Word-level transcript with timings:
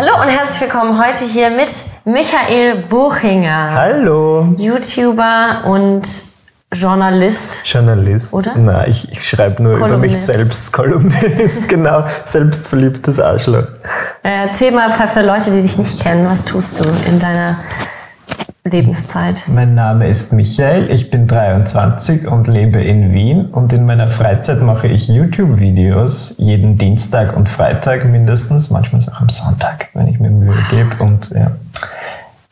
Hallo 0.00 0.12
und 0.22 0.28
herzlich 0.28 0.60
willkommen 0.60 1.04
heute 1.04 1.24
hier 1.24 1.50
mit 1.50 1.68
Michael 2.04 2.84
Buchinger. 2.88 3.72
Hallo. 3.72 4.46
YouTuber 4.56 5.64
und 5.66 6.06
Journalist. 6.72 7.62
Journalist. 7.66 8.32
Oder? 8.32 8.54
Nein, 8.54 8.90
ich, 8.90 9.10
ich 9.10 9.28
schreibe 9.28 9.60
nur 9.60 9.72
über 9.72 9.98
mich 9.98 10.12
Kolumnist. 10.12 10.26
selbst. 10.26 10.72
Kolumnist, 10.72 11.68
genau. 11.68 12.04
Selbstverliebtes 12.26 13.18
Arschloch. 13.18 13.64
Äh, 14.22 14.54
für, 14.54 15.08
für 15.08 15.22
Leute, 15.22 15.50
die 15.50 15.62
dich 15.62 15.76
nicht 15.76 16.00
kennen, 16.00 16.30
was 16.30 16.44
tust 16.44 16.78
du 16.78 16.88
in 17.04 17.18
deiner 17.18 17.58
Lebenszeit? 18.68 19.44
Mein 19.48 19.74
Name 19.74 20.08
ist 20.08 20.32
Michael, 20.32 20.90
ich 20.90 21.10
bin 21.10 21.26
23 21.26 22.26
und 22.28 22.48
lebe 22.48 22.80
in 22.80 23.12
Wien 23.12 23.46
und 23.46 23.72
in 23.72 23.86
meiner 23.86 24.08
Freizeit 24.08 24.62
mache 24.62 24.86
ich 24.88 25.08
YouTube-Videos 25.08 26.34
jeden 26.38 26.78
Dienstag 26.78 27.36
und 27.36 27.48
Freitag 27.48 28.04
mindestens, 28.04 28.70
manchmal 28.70 29.02
auch 29.12 29.20
am 29.20 29.28
Sonntag, 29.28 29.88
wenn 29.94 30.08
ich 30.08 30.20
mir 30.20 30.30
Mühe 30.30 30.56
gebe 30.70 31.02
und 31.02 31.30
ja. 31.30 31.52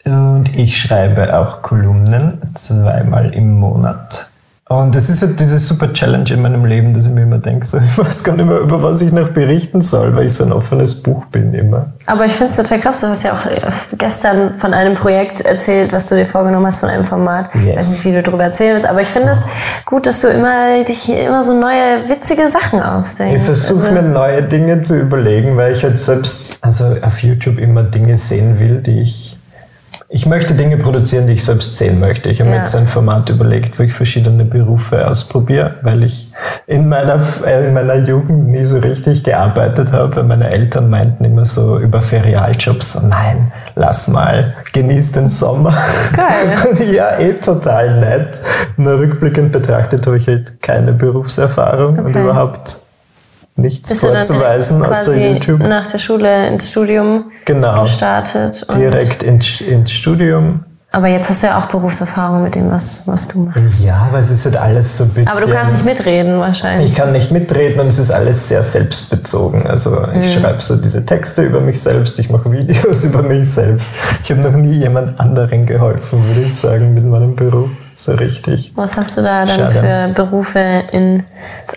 Und 0.05 0.57
ich 0.57 0.81
schreibe 0.81 1.37
auch 1.37 1.63
Kolumnen 1.63 2.39
zweimal 2.55 3.35
im 3.35 3.59
Monat. 3.59 4.31
Und 4.69 4.97
es 4.97 5.09
ist 5.09 5.23
halt 5.23 5.39
diese 5.39 5.61
super 5.61 5.93
Challenge 5.93 6.29
in 6.29 6.43
meinem 6.43 6.65
Leben, 6.65 6.93
dass 6.93 7.07
ich 7.07 7.13
mir 7.13 7.23
immer 7.23 7.39
denke, 7.39 7.65
so, 7.65 7.79
ich 7.85 7.97
weiß 7.97 8.25
gar 8.25 8.35
nicht 8.35 8.47
mehr, 8.49 8.59
über 8.59 8.83
was 8.83 9.01
ich 9.01 9.13
noch 9.13 9.29
berichten 9.29 9.81
soll, 9.81 10.17
weil 10.17 10.27
ich 10.27 10.35
so 10.35 10.43
ein 10.45 10.51
offenes 10.51 11.03
Buch 11.05 11.25
bin 11.27 11.55
immer. 11.55 11.93
Aber 12.07 12.25
ich 12.25 12.33
finde 12.33 12.51
es 12.51 12.57
total 12.57 12.81
krass. 12.81 13.01
Du 13.01 13.07
hast 13.07 13.23
ja 13.23 13.33
auch 13.33 13.47
äh, 13.47 13.61
gestern 13.97 14.59
von 14.59 14.75
einem 14.75 14.95
Projekt 14.95 15.43
erzählt, 15.43 15.93
was 15.93 16.09
du 16.09 16.17
dir 16.17 16.27
vorgenommen 16.27 16.67
hast, 16.67 16.81
von 16.81 16.89
einem 16.89 17.05
Format. 17.05 17.51
Ich 17.55 17.63
Yes. 17.63 17.77
weiß 17.77 17.91
nicht, 17.91 18.05
wie 18.07 18.13
du 18.17 18.23
darüber 18.25 18.43
erzählen 18.43 18.75
willst, 18.75 18.89
aber 18.89 19.01
ich 19.01 19.09
finde 19.09 19.31
es 19.31 19.45
gut, 19.85 20.05
dass 20.05 20.21
du 20.23 20.29
immer 20.29 20.83
dich 20.83 20.99
hier 20.99 21.29
immer 21.29 21.45
so 21.45 21.53
neue, 21.53 22.09
witzige 22.09 22.49
Sachen 22.49 22.81
ausdenkst. 22.83 23.37
Ich 23.37 23.43
versuche 23.45 23.87
Also- 23.89 23.93
mir 23.93 24.03
neue 24.03 24.43
Dinge 24.43 24.83
zu 24.83 24.99
überlegen, 24.99 25.57
weil 25.57 25.75
ich 25.75 25.85
halt 25.85 25.97
selbst 25.97 26.59
also 26.63 26.97
auf 27.03 27.23
YouTube 27.23 27.59
immer 27.61 27.85
Dinge 27.85 28.17
sehen 28.17 28.59
will, 28.59 28.79
die 28.83 29.01
ich. 29.03 29.36
Ich 30.17 30.25
möchte 30.25 30.55
Dinge 30.55 30.79
produzieren, 30.79 31.27
die 31.27 31.35
ich 31.35 31.45
selbst 31.45 31.77
sehen 31.77 32.01
möchte. 32.01 32.31
Ich 32.31 32.41
habe 32.41 32.49
mir 32.49 32.57
Ja. 32.57 32.63
jetzt 32.63 32.75
ein 32.75 32.87
Format 32.87 33.29
überlegt, 33.29 33.79
wo 33.79 33.83
ich 33.83 33.93
verschiedene 33.93 34.47
Berufe 34.47 35.07
ausprobiere, 35.07 35.75
weil 35.83 36.05
ich 36.05 36.33
in 36.67 36.89
meiner, 36.89 37.21
äh, 37.47 37.69
in 37.69 37.75
meiner 37.75 37.97
Jugend 37.97 38.49
nie 38.49 38.65
so 38.65 38.79
richtig 38.79 39.25
gearbeitet 39.25 39.93
habe, 39.93 40.17
weil 40.17 40.25
meine 40.25 40.49
Eltern 40.51 40.89
meinten 40.89 41.23
immer 41.27 41.45
so 41.45 41.79
über 41.79 42.01
Ferialjobs, 42.01 42.95
so 42.95 43.07
nein, 43.07 43.53
lass 43.75 44.09
mal, 44.09 44.55
genieß 44.73 45.13
den 45.13 45.29
Sommer. 45.29 45.75
Geil. 46.17 46.57
Und 46.71 46.81
ja, 46.95 47.19
eh 47.19 47.35
total 47.35 48.01
nett. 48.01 48.41
Nur 48.79 48.99
rückblickend 48.99 49.53
betrachtet 49.53 50.07
habe 50.07 50.17
ich 50.17 50.27
halt 50.29 50.63
keine 50.63 50.95
Berufserfahrung 50.95 51.99
und 51.99 52.07
Okay. 52.07 52.23
überhaupt 52.23 52.77
nichts 53.57 53.89
Bist 53.91 54.01
vorzuweisen 54.03 54.83
außer 54.85 55.17
YouTube. 55.17 55.67
nach 55.67 55.87
der 55.87 55.99
Schule 55.99 56.49
ins 56.49 56.69
Studium 56.71 57.25
Genau. 57.45 57.83
gestartet. 57.83 58.65
Und 58.69 58.79
Direkt 58.79 59.23
ins, 59.23 59.61
ins 59.61 59.91
Studium. 59.93 60.61
Aber 60.93 61.09
jetzt 61.09 61.29
hast 61.29 61.43
du 61.43 61.49
ja 61.49 61.59
auch 61.59 61.67
Berufserfahrung 61.67 62.43
mit 62.45 62.55
dem, 62.55 62.71
was, 62.71 63.03
was 63.07 63.29
du 63.29 63.41
machst. 63.41 63.61
Ja, 63.85 64.09
weil 64.13 64.23
es 64.23 64.31
ist 64.31 64.47
halt 64.47 64.57
alles 64.57 64.97
so 64.97 65.05
ein 65.05 65.11
bisschen. 65.11 65.29
Aber 65.37 65.45
du 65.45 65.53
kannst 65.53 65.75
nicht 65.75 65.85
mitreden 65.85 66.39
wahrscheinlich. 66.39 66.91
Ich 66.91 66.97
kann 66.97 67.13
nicht 67.13 67.31
mitreden 67.31 67.81
und 67.81 67.89
es 67.89 67.99
ist 67.99 68.11
alles 68.11 68.49
sehr 68.49 68.63
selbstbezogen. 68.63 69.67
Also 69.67 69.95
ich 70.19 70.35
Mhm. 70.37 70.41
schreibe 70.41 70.63
so 70.63 70.77
diese 70.77 71.05
Texte 71.05 71.43
über 71.43 71.61
mich 71.61 71.83
selbst, 71.83 72.19
ich 72.19 72.31
mache 72.31 72.51
Videos 72.51 73.05
über 73.05 73.21
mich 73.23 73.51
selbst. 73.51 73.91
Ich 74.23 74.31
habe 74.31 74.41
noch 74.41 74.53
nie 74.53 74.79
jemand 74.79 75.19
anderen 75.21 75.67
geholfen, 75.67 76.25
würde 76.27 76.41
ich 76.41 76.55
sagen, 76.55 76.95
mit 76.95 77.05
meinem 77.05 77.35
Beruf. 77.37 77.69
So 77.99 78.13
richtig. 78.13 78.73
Was 78.77 78.97
hast 78.99 79.17
du 79.17 79.23
da 79.23 79.47
dann 79.47 79.59
Schade. 79.73 80.13
für 80.15 80.23
Berufe 80.23 80.61
ins 80.93 81.25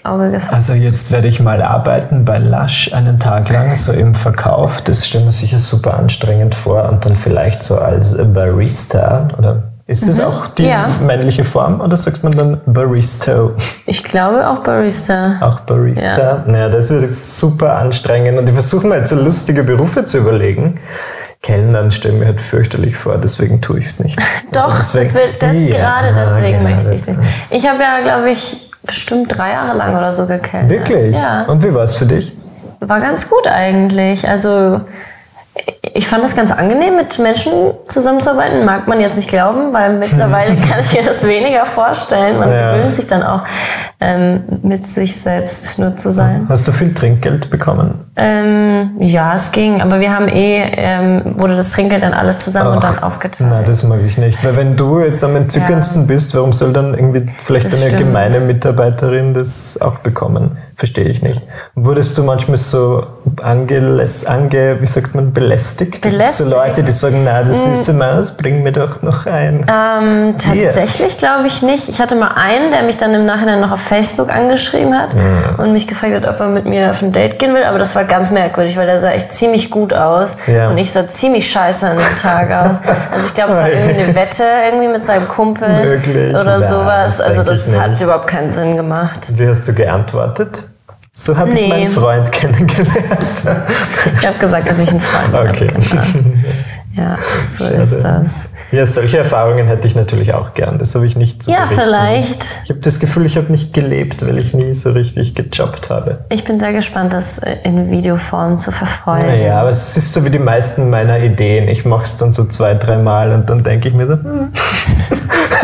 Auge 0.03 0.31
gefasst? 0.31 0.53
Also 0.53 0.73
jetzt 0.73 1.11
werde 1.13 1.29
ich 1.29 1.39
mal 1.39 1.61
arbeiten 1.61 2.25
bei 2.25 2.37
Lush 2.39 2.91
einen 2.93 3.19
Tag 3.19 3.49
lang, 3.49 3.73
so 3.75 3.93
im 3.93 4.13
Verkauf. 4.15 4.81
Das 4.81 5.07
stelle 5.07 5.23
mir 5.25 5.31
sicher 5.31 5.59
super 5.59 5.97
anstrengend 5.97 6.55
vor. 6.55 6.89
Und 6.89 7.05
dann 7.05 7.15
vielleicht 7.15 7.63
so 7.63 7.77
als 7.77 8.17
Barista. 8.33 9.27
Oder 9.37 9.63
ist 9.87 10.07
das 10.09 10.19
auch 10.19 10.47
die 10.47 10.63
Mhm. 10.63 10.67
Ja. 10.67 10.87
männliche 11.01 11.45
Form? 11.45 11.79
Oder 11.79 11.95
sagt 11.95 12.21
man 12.23 12.33
dann 12.33 12.59
Baristo? 12.65 13.53
Ich 13.85 14.03
glaube 14.03 14.45
auch 14.47 14.59
Barista. 14.59 15.37
Auch 15.39 15.61
Barista? 15.61 16.43
Naja, 16.45 16.67
das 16.67 16.89
wird 16.89 17.09
super 17.11 17.77
anstrengend. 17.77 18.37
Und 18.37 18.47
ich 18.49 18.53
versuche 18.53 18.85
mir 18.87 18.97
jetzt 18.97 19.09
so 19.11 19.15
lustige 19.15 19.63
Berufe 19.63 20.03
zu 20.03 20.17
überlegen. 20.17 20.79
Kellnern 21.41 21.89
stellen 21.91 22.19
mir 22.19 22.25
halt 22.25 22.41
fürchterlich 22.41 22.97
vor, 22.97 23.17
deswegen 23.17 23.61
tue 23.61 23.79
ich 23.79 23.85
es 23.85 23.99
nicht. 23.99 24.19
Doch, 24.51 24.75
Also 24.75 24.99
das 24.99 25.13
will, 25.13 25.21
das, 25.39 25.53
Ja, 25.55 25.77
gerade 25.77 26.13
deswegen 26.15 26.59
genau, 26.63 26.75
möchte 26.75 26.93
ich 26.93 27.01
es 27.01 27.17
nicht. 27.17 27.51
Ich 27.51 27.67
habe 27.69 27.81
ja, 27.81 27.99
glaube 28.03 28.29
ich, 28.29 28.69
bestimmt 28.83 29.37
drei 29.37 29.51
Jahre 29.53 29.77
lang 29.77 29.95
oder 29.95 30.11
so 30.11 30.25
gekellnert. 30.25 30.69
Wirklich? 30.69 31.15
Ja. 31.15 31.43
Und 31.47 31.63
wie 31.63 31.73
war 31.73 31.83
es 31.83 31.95
für 31.95 32.05
dich? 32.05 32.35
War 32.81 32.99
ganz 32.99 33.29
gut 33.29 33.47
eigentlich. 33.47 34.27
Also 34.27 34.81
ich 35.93 36.07
fand 36.07 36.23
es 36.23 36.35
ganz 36.35 36.51
angenehm, 36.51 36.95
mit 36.95 37.19
Menschen 37.19 37.51
zusammenzuarbeiten. 37.87 38.63
Mag 38.65 38.87
man 38.87 38.99
jetzt 39.01 39.17
nicht 39.17 39.29
glauben, 39.29 39.73
weil 39.73 39.93
mittlerweile 39.93 40.55
kann 40.69 40.79
ich 40.81 40.93
mir 40.93 41.03
das 41.03 41.23
weniger 41.25 41.65
vorstellen. 41.65 42.39
Man 42.39 42.49
Ja. 42.51 42.73
gewöhnt 42.75 42.93
sich 42.93 43.07
dann 43.07 43.23
auch, 43.23 43.41
ähm, 44.01 44.43
mit 44.63 44.85
sich 44.85 45.19
selbst 45.19 45.77
nur 45.77 45.95
zu 45.95 46.11
sein. 46.11 46.45
Hast 46.47 46.67
du 46.67 46.71
viel 46.71 46.93
Trinkgeld 46.93 47.49
bekommen? 47.49 48.05
Ähm, 48.15 48.91
ja, 48.99 49.33
es 49.35 49.51
ging, 49.51 49.81
aber 49.81 49.99
wir 49.99 50.13
haben 50.15 50.29
eh, 50.29 50.63
ähm, 50.77 51.35
wurde 51.37 51.55
das 51.55 51.71
Trinkgeld 51.71 52.03
dann 52.03 52.13
alles 52.13 52.39
zusammen 52.39 52.77
und 52.77 52.83
Ach, 52.83 52.95
dann 52.95 53.03
aufgeteilt. 53.03 53.49
Na, 53.51 53.61
das 53.61 53.83
mag 53.83 53.99
ich 54.05 54.17
nicht. 54.17 54.43
Weil 54.43 54.55
wenn 54.55 54.77
du 54.77 54.99
jetzt 54.99 55.23
am 55.23 55.35
entzückendsten 55.35 56.07
bist, 56.07 56.33
warum 56.33 56.53
soll 56.53 56.71
dann 56.71 56.93
irgendwie 56.93 57.25
vielleicht 57.43 57.65
Das 57.65 57.81
eine 57.81 57.91
stimmt. 57.91 58.05
gemeine 58.05 58.39
Mitarbeiterin 58.39 59.33
das 59.33 59.77
auch 59.81 59.97
bekommen? 59.99 60.57
Verstehe 60.75 61.05
ich 61.05 61.21
nicht. 61.21 61.41
Wurdest 61.75 62.17
du 62.17 62.23
manchmal 62.23 62.55
so 62.55 63.05
angeläs 63.43 64.25
ange, 64.25 64.77
wie 64.79 64.85
sagt 64.85 65.13
man, 65.13 65.33
belästigt? 65.33 65.99
Belästigt? 66.01 66.49
So 66.49 66.55
Leute, 66.55 66.83
die 66.83 66.91
sagen, 66.93 67.23
na, 67.25 67.43
das 67.43 67.65
süße 67.65 67.91
Maus, 67.93 68.31
bring 68.31 68.63
mir 68.63 68.71
doch 68.71 69.01
noch 69.01 69.25
ein. 69.25 69.65
Ähm, 69.67 70.35
tatsächlich 70.37 71.17
glaube 71.17 71.47
ich 71.47 71.61
nicht. 71.63 71.89
Ich 71.89 71.99
hatte 71.99 72.15
mal 72.15 72.31
einen, 72.35 72.71
der 72.71 72.83
mich 72.83 72.95
dann 72.95 73.13
im 73.13 73.25
Nachhinein 73.25 73.59
noch 73.59 73.71
auf 73.71 73.88
Facebook 73.89 74.29
angeschrieben 74.33 74.95
hat 74.97 75.15
und 75.57 75.73
mich 75.73 75.87
gefragt 75.87 76.13
hat, 76.13 76.25
ob 76.27 76.39
er 76.39 76.47
mit 76.47 76.65
mir 76.65 76.91
auf 76.91 77.01
ein 77.01 77.11
Date 77.11 77.39
gehen 77.39 77.53
will. 77.55 77.63
Aber 77.63 77.79
das 77.79 77.95
war 77.95 78.03
ganz 78.05 78.29
merkwürdig, 78.31 78.77
weil 78.77 78.85
der 78.85 79.01
sah 79.01 79.09
echt 79.11 79.33
ziemlich 79.33 79.69
gut 79.71 79.93
aus 79.93 80.37
Ja. 80.47 80.69
und 80.69 80.77
ich 80.77 80.91
sah 80.91 81.07
ziemlich 81.07 81.49
scheiße 81.49 81.87
an 81.89 81.97
dem 81.97 82.15
Tag 82.21 82.51
aus. 82.51 82.77
Also 83.11 83.25
ich 83.25 83.33
glaube, 83.33 83.51
es 83.51 83.57
war 83.57 83.69
irgendwie 83.69 84.01
eine 84.03 84.15
Wette 84.15 84.43
irgendwie 84.67 84.87
mit 84.87 85.03
seinem 85.03 85.27
Kumpel 85.27 85.67
Möglich. 85.85 86.35
oder 86.35 86.59
sowas. 86.59 87.17
das 87.17 87.25
Also 87.27 87.43
das 87.43 87.71
hat 87.77 87.91
nicht. 87.91 88.01
überhaupt 88.01 88.27
keinen 88.27 88.51
Sinn 88.51 88.75
gemacht. 88.77 89.31
Wie 89.33 89.47
hast 89.47 89.67
du 89.67 89.73
geantwortet? 89.73 90.63
So 91.11 91.35
habe 91.35 91.49
Nee. 91.49 91.61
ich 91.63 91.69
meinen 91.69 91.87
Freund 91.87 92.31
kennengelernt. 92.31 92.87
Ich 94.21 94.27
habe 94.27 94.37
gesagt, 94.39 94.69
dass 94.69 94.77
ich 94.79 94.89
einen 94.91 95.01
Freund 95.01 95.33
Okay. 95.51 95.67
habe. 95.73 96.07
Ja, 96.99 97.15
so 97.47 97.63
ist 97.65 97.99
das. 98.03 98.49
Ja, 98.71 98.85
solche 98.85 99.19
Erfahrungen 99.19 99.67
hätte 99.67 99.87
ich 99.87 99.95
natürlich 99.95 100.33
auch 100.33 100.53
gern. 100.53 100.77
Das 100.79 100.93
habe 100.95 101.07
ich 101.07 101.15
nicht 101.15 101.41
zu 101.41 101.49
Ja, 101.49 101.65
berichten. 101.65 101.81
vielleicht. 101.85 102.45
Ich 102.65 102.69
habe 102.69 102.81
das 102.81 102.99
Gefühl, 102.99 103.25
ich 103.25 103.37
habe 103.37 103.49
nicht 103.51 103.73
gelebt, 103.73 104.27
weil 104.27 104.37
ich 104.37 104.53
nie 104.53 104.73
so 104.73 104.91
richtig 104.91 105.33
gejobbt 105.33 105.89
habe. 105.89 106.25
Ich 106.29 106.43
bin 106.43 106.59
sehr 106.59 106.73
gespannt, 106.73 107.13
das 107.13 107.39
in 107.63 107.89
Videoform 107.89 108.57
zu 108.59 108.71
verfolgen. 108.71 109.25
Naja, 109.27 109.61
aber 109.61 109.69
es 109.69 109.95
ist 109.95 110.13
so 110.13 110.25
wie 110.25 110.29
die 110.29 110.39
meisten 110.39 110.89
meiner 110.89 111.19
Ideen. 111.23 111.69
Ich 111.69 111.85
mache 111.85 112.03
es 112.03 112.17
dann 112.17 112.31
so 112.33 112.43
zwei, 112.45 112.73
dreimal 112.73 113.31
und 113.31 113.49
dann 113.49 113.63
denke 113.63 113.87
ich 113.87 113.93
mir 113.93 114.05
so, 114.07 114.13
hm, 114.13 114.51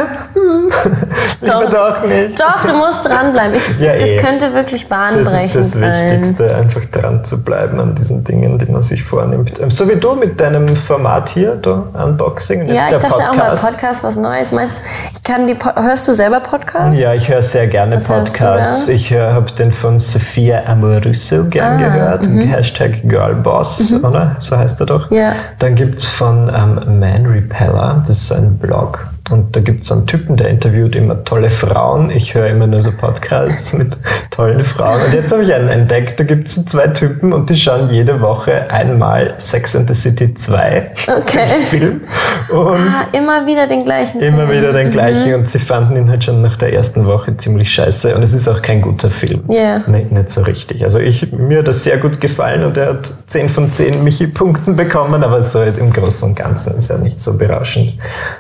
lieber 1.42 1.66
doch 1.70 2.04
nicht. 2.08 2.40
Doch, 2.40 2.62
du 2.66 2.74
musst 2.74 3.06
dranbleiben. 3.06 3.56
Ich, 3.56 3.80
Ja, 3.80 3.94
das 3.94 4.10
eh. 4.10 4.18
könnte 4.18 4.54
wirklich 4.54 4.88
Das 4.88 4.90
bahnbrechend 4.90 5.56
ist 5.56 5.56
das 5.56 5.82
sein. 5.82 6.12
Wichtigste, 6.12 6.56
einfach 6.56 6.86
dran 6.86 7.24
zu 7.24 7.44
bleiben 7.44 7.80
an 7.80 7.96
diesen 7.96 8.24
Dingen, 8.24 8.58
die 8.58 8.66
man 8.72 8.84
sich 8.84 9.04
vornimmt. 9.04 9.60
So 9.70 9.88
wie 9.90 9.96
du 9.96 10.16
mit 10.16 10.40
deinem 10.40 10.68
Format 10.76 11.30
hier, 11.30 11.56
da 11.56 11.84
Unboxing. 11.94 12.62
Und 12.68 12.74
Ja, 12.74 12.84
ich 12.92 12.98
dachte 12.98 13.08
auch 13.16 13.36
mal 13.36 13.50
Podcast. 13.50 13.64
Podcast 13.64 14.04
was 14.04 14.16
Neues. 14.18 14.52
Meinst 14.52 14.80
du, 14.80 14.84
ich 15.14 15.24
kann 15.24 15.48
die 15.48 15.56
hörst 15.76 16.08
du 16.08 16.14
selber 16.14 16.40
Podcasts? 16.40 17.00
Ja, 17.00 17.14
ich 17.14 17.28
höre 17.30 17.42
sehr 17.42 17.68
gerne 17.68 17.96
Was 17.96 18.06
du 18.08 18.14
Podcasts. 18.14 18.88
Ich 18.88 19.12
habe 19.14 19.52
den 19.54 19.72
von 19.74 20.00
Sophia 20.00 20.64
Amoruso 20.66 21.46
gern 21.46 21.78
Ah, 21.78 21.78
gehört. 21.78 22.26
Hashtag 22.28 23.02
Girlboss, 23.04 23.94
oder? 24.04 24.36
So 24.40 24.58
heißt 24.58 24.80
er 24.82 24.86
doch. 24.86 25.10
Ja. 25.12 25.34
Dann 25.60 25.76
gibt 25.76 26.00
es 26.00 26.06
von 26.06 26.50
ähm, 26.50 27.00
Man 27.00 27.26
Repeller, 27.26 28.04
das 28.08 28.18
ist 28.24 28.32
ein 28.32 28.58
Blog. 28.58 29.00
Und 29.32 29.56
da 29.56 29.60
gibt 29.60 29.84
es 29.84 29.92
einen 29.92 30.06
Typen, 30.06 30.36
der 30.36 30.50
interviewt 30.50 30.96
immer 30.96 31.24
tolle 31.24 31.50
Frauen. 31.50 32.12
Ich 32.12 32.36
höre 32.36 32.48
immer 32.48 32.68
nur 32.68 32.84
so 32.84 32.92
Podcasts 32.92 33.74
mit 33.74 33.98
tollen 34.30 34.64
Frauen. 34.64 35.00
Und 35.04 35.14
jetzt 35.16 35.34
habe 35.34 35.42
ich 35.44 35.52
einen 35.52 35.68
entdeckt, 35.70 36.20
da 36.20 36.24
gibt 36.24 36.48
es 36.48 36.64
zwei 36.66 36.88
Typen 36.90 37.34
und 37.34 37.50
die 37.50 37.56
schauen 37.58 37.90
jede 37.90 38.22
Woche 38.22 38.70
einmal 38.70 39.34
Sex 39.38 39.76
and 39.76 39.88
the 39.88 39.96
City 39.96 40.32
2, 40.36 40.92
Okay. 41.08 41.48
den 41.48 41.62
Film. 41.80 42.02
Und 42.50 42.78
Ah, 42.78 43.08
immer 43.14 43.48
wieder 43.48 43.66
den 43.66 43.84
gleichen 43.84 44.22
Immer 44.22 44.46
Film. 44.48 44.52
wieder 44.62 44.74
den 44.74 44.92
gleichen 44.92 45.34
und 45.34 45.50
sie 45.50 45.58
fanden 45.58 45.96
ihn 45.96 46.08
halt 46.10 46.24
schon 46.24 46.44
nach 46.44 46.58
der 46.58 46.72
ersten 46.74 47.08
Woche 47.08 47.36
ziemlich 47.36 47.74
scheiße 47.74 48.16
und 48.16 48.22
es 48.22 48.32
ist 48.34 48.48
auch 48.48 48.62
kein 48.62 48.82
guter 48.82 49.10
Film. 49.10 49.42
Ja. 49.50 49.80
Nicht, 49.88 50.12
nicht 50.12 50.30
so 50.30 50.42
richtig. 50.42 50.84
Also 50.84 51.00
ich, 51.00 51.32
mir 51.32 51.60
hat 51.60 51.68
das 51.68 51.84
sehr 51.84 51.98
gut 51.98 52.22
gefallen 52.22 52.64
und 52.64 52.78
er 52.78 52.90
hat 52.90 53.12
10 53.28 53.50
von 53.50 53.74
10 53.74 54.04
Michi-Punkten 54.04 54.76
bekommen, 54.76 55.24
aber 55.24 55.42
so 55.42 55.60
halt 55.62 55.80
im 55.80 55.92
Großen 55.92 56.30
und 56.30 56.36
Ganzen 56.36 56.76
ist 56.78 56.92
er 56.92 57.00
nicht 57.00 57.24
so 57.24 57.36
berauschend. 57.38 57.94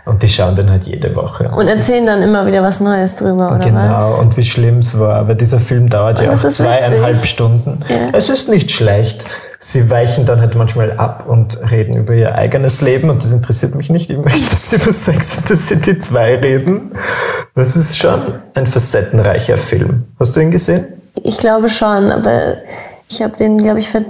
Und 0.05 0.21
die 0.21 0.29
schauen 0.29 0.55
den 0.55 0.69
halt 0.69 0.74
jede 0.83 1.15
Woche. 1.15 1.49
Und 1.49 1.67
erzählen 1.67 2.05
dann 2.05 2.21
immer 2.21 2.45
wieder 2.45 2.61
was 2.63 2.81
Neues 2.81 3.15
drüber, 3.15 3.47
oder 3.49 3.59
was? 3.59 3.65
Genau, 3.65 4.19
und 4.19 4.35
wie 4.37 4.43
schlimm 4.43 4.79
es 4.79 4.99
war. 4.99 5.15
Aber 5.15 5.35
dieser 5.35 5.59
Film 5.59 5.89
dauert 5.89 6.19
ja 6.19 6.27
das 6.27 6.45
auch 6.45 6.49
zweieinhalb 6.49 7.15
witzig. 7.15 7.29
Stunden. 7.29 7.79
Ja. 7.87 8.09
Es 8.13 8.29
ist 8.29 8.49
nicht 8.49 8.71
schlecht. 8.71 9.25
sie 9.59 9.89
weichen 9.89 10.25
dann 10.25 10.41
halt 10.41 10.55
manchmal 10.55 10.91
ab 10.91 11.25
und 11.27 11.59
reden 11.71 11.95
über 11.95 12.13
ihr 12.13 12.35
eigenes 12.35 12.81
Leben 12.81 13.09
und 13.09 13.23
das 13.23 13.33
interessiert 13.33 13.73
mich 13.75 13.89
nicht. 13.89 14.09
Ich 14.11 14.17
möchte, 14.17 14.41
dass 14.49 14.69
sie 14.69 14.75
über 14.75 14.93
Sex 14.93 15.37
in 15.37 15.43
the 15.47 15.55
City 15.55 15.97
2 15.99 16.35
reden. 16.35 16.91
Das 17.55 17.75
ist 17.75 17.97
schon 17.97 18.39
ein 18.53 18.67
facettenreicher 18.67 19.57
Film. 19.57 20.03
Hast 20.19 20.35
du 20.35 20.41
ihn 20.41 20.51
gesehen? 20.51 20.85
Ich 21.23 21.37
glaube 21.37 21.69
schon, 21.69 22.11
aber 22.11 22.57
ich 23.09 23.21
habe 23.21 23.35
den, 23.37 23.57
glaube 23.57 23.79
ich, 23.79 23.89
ver 23.89 24.01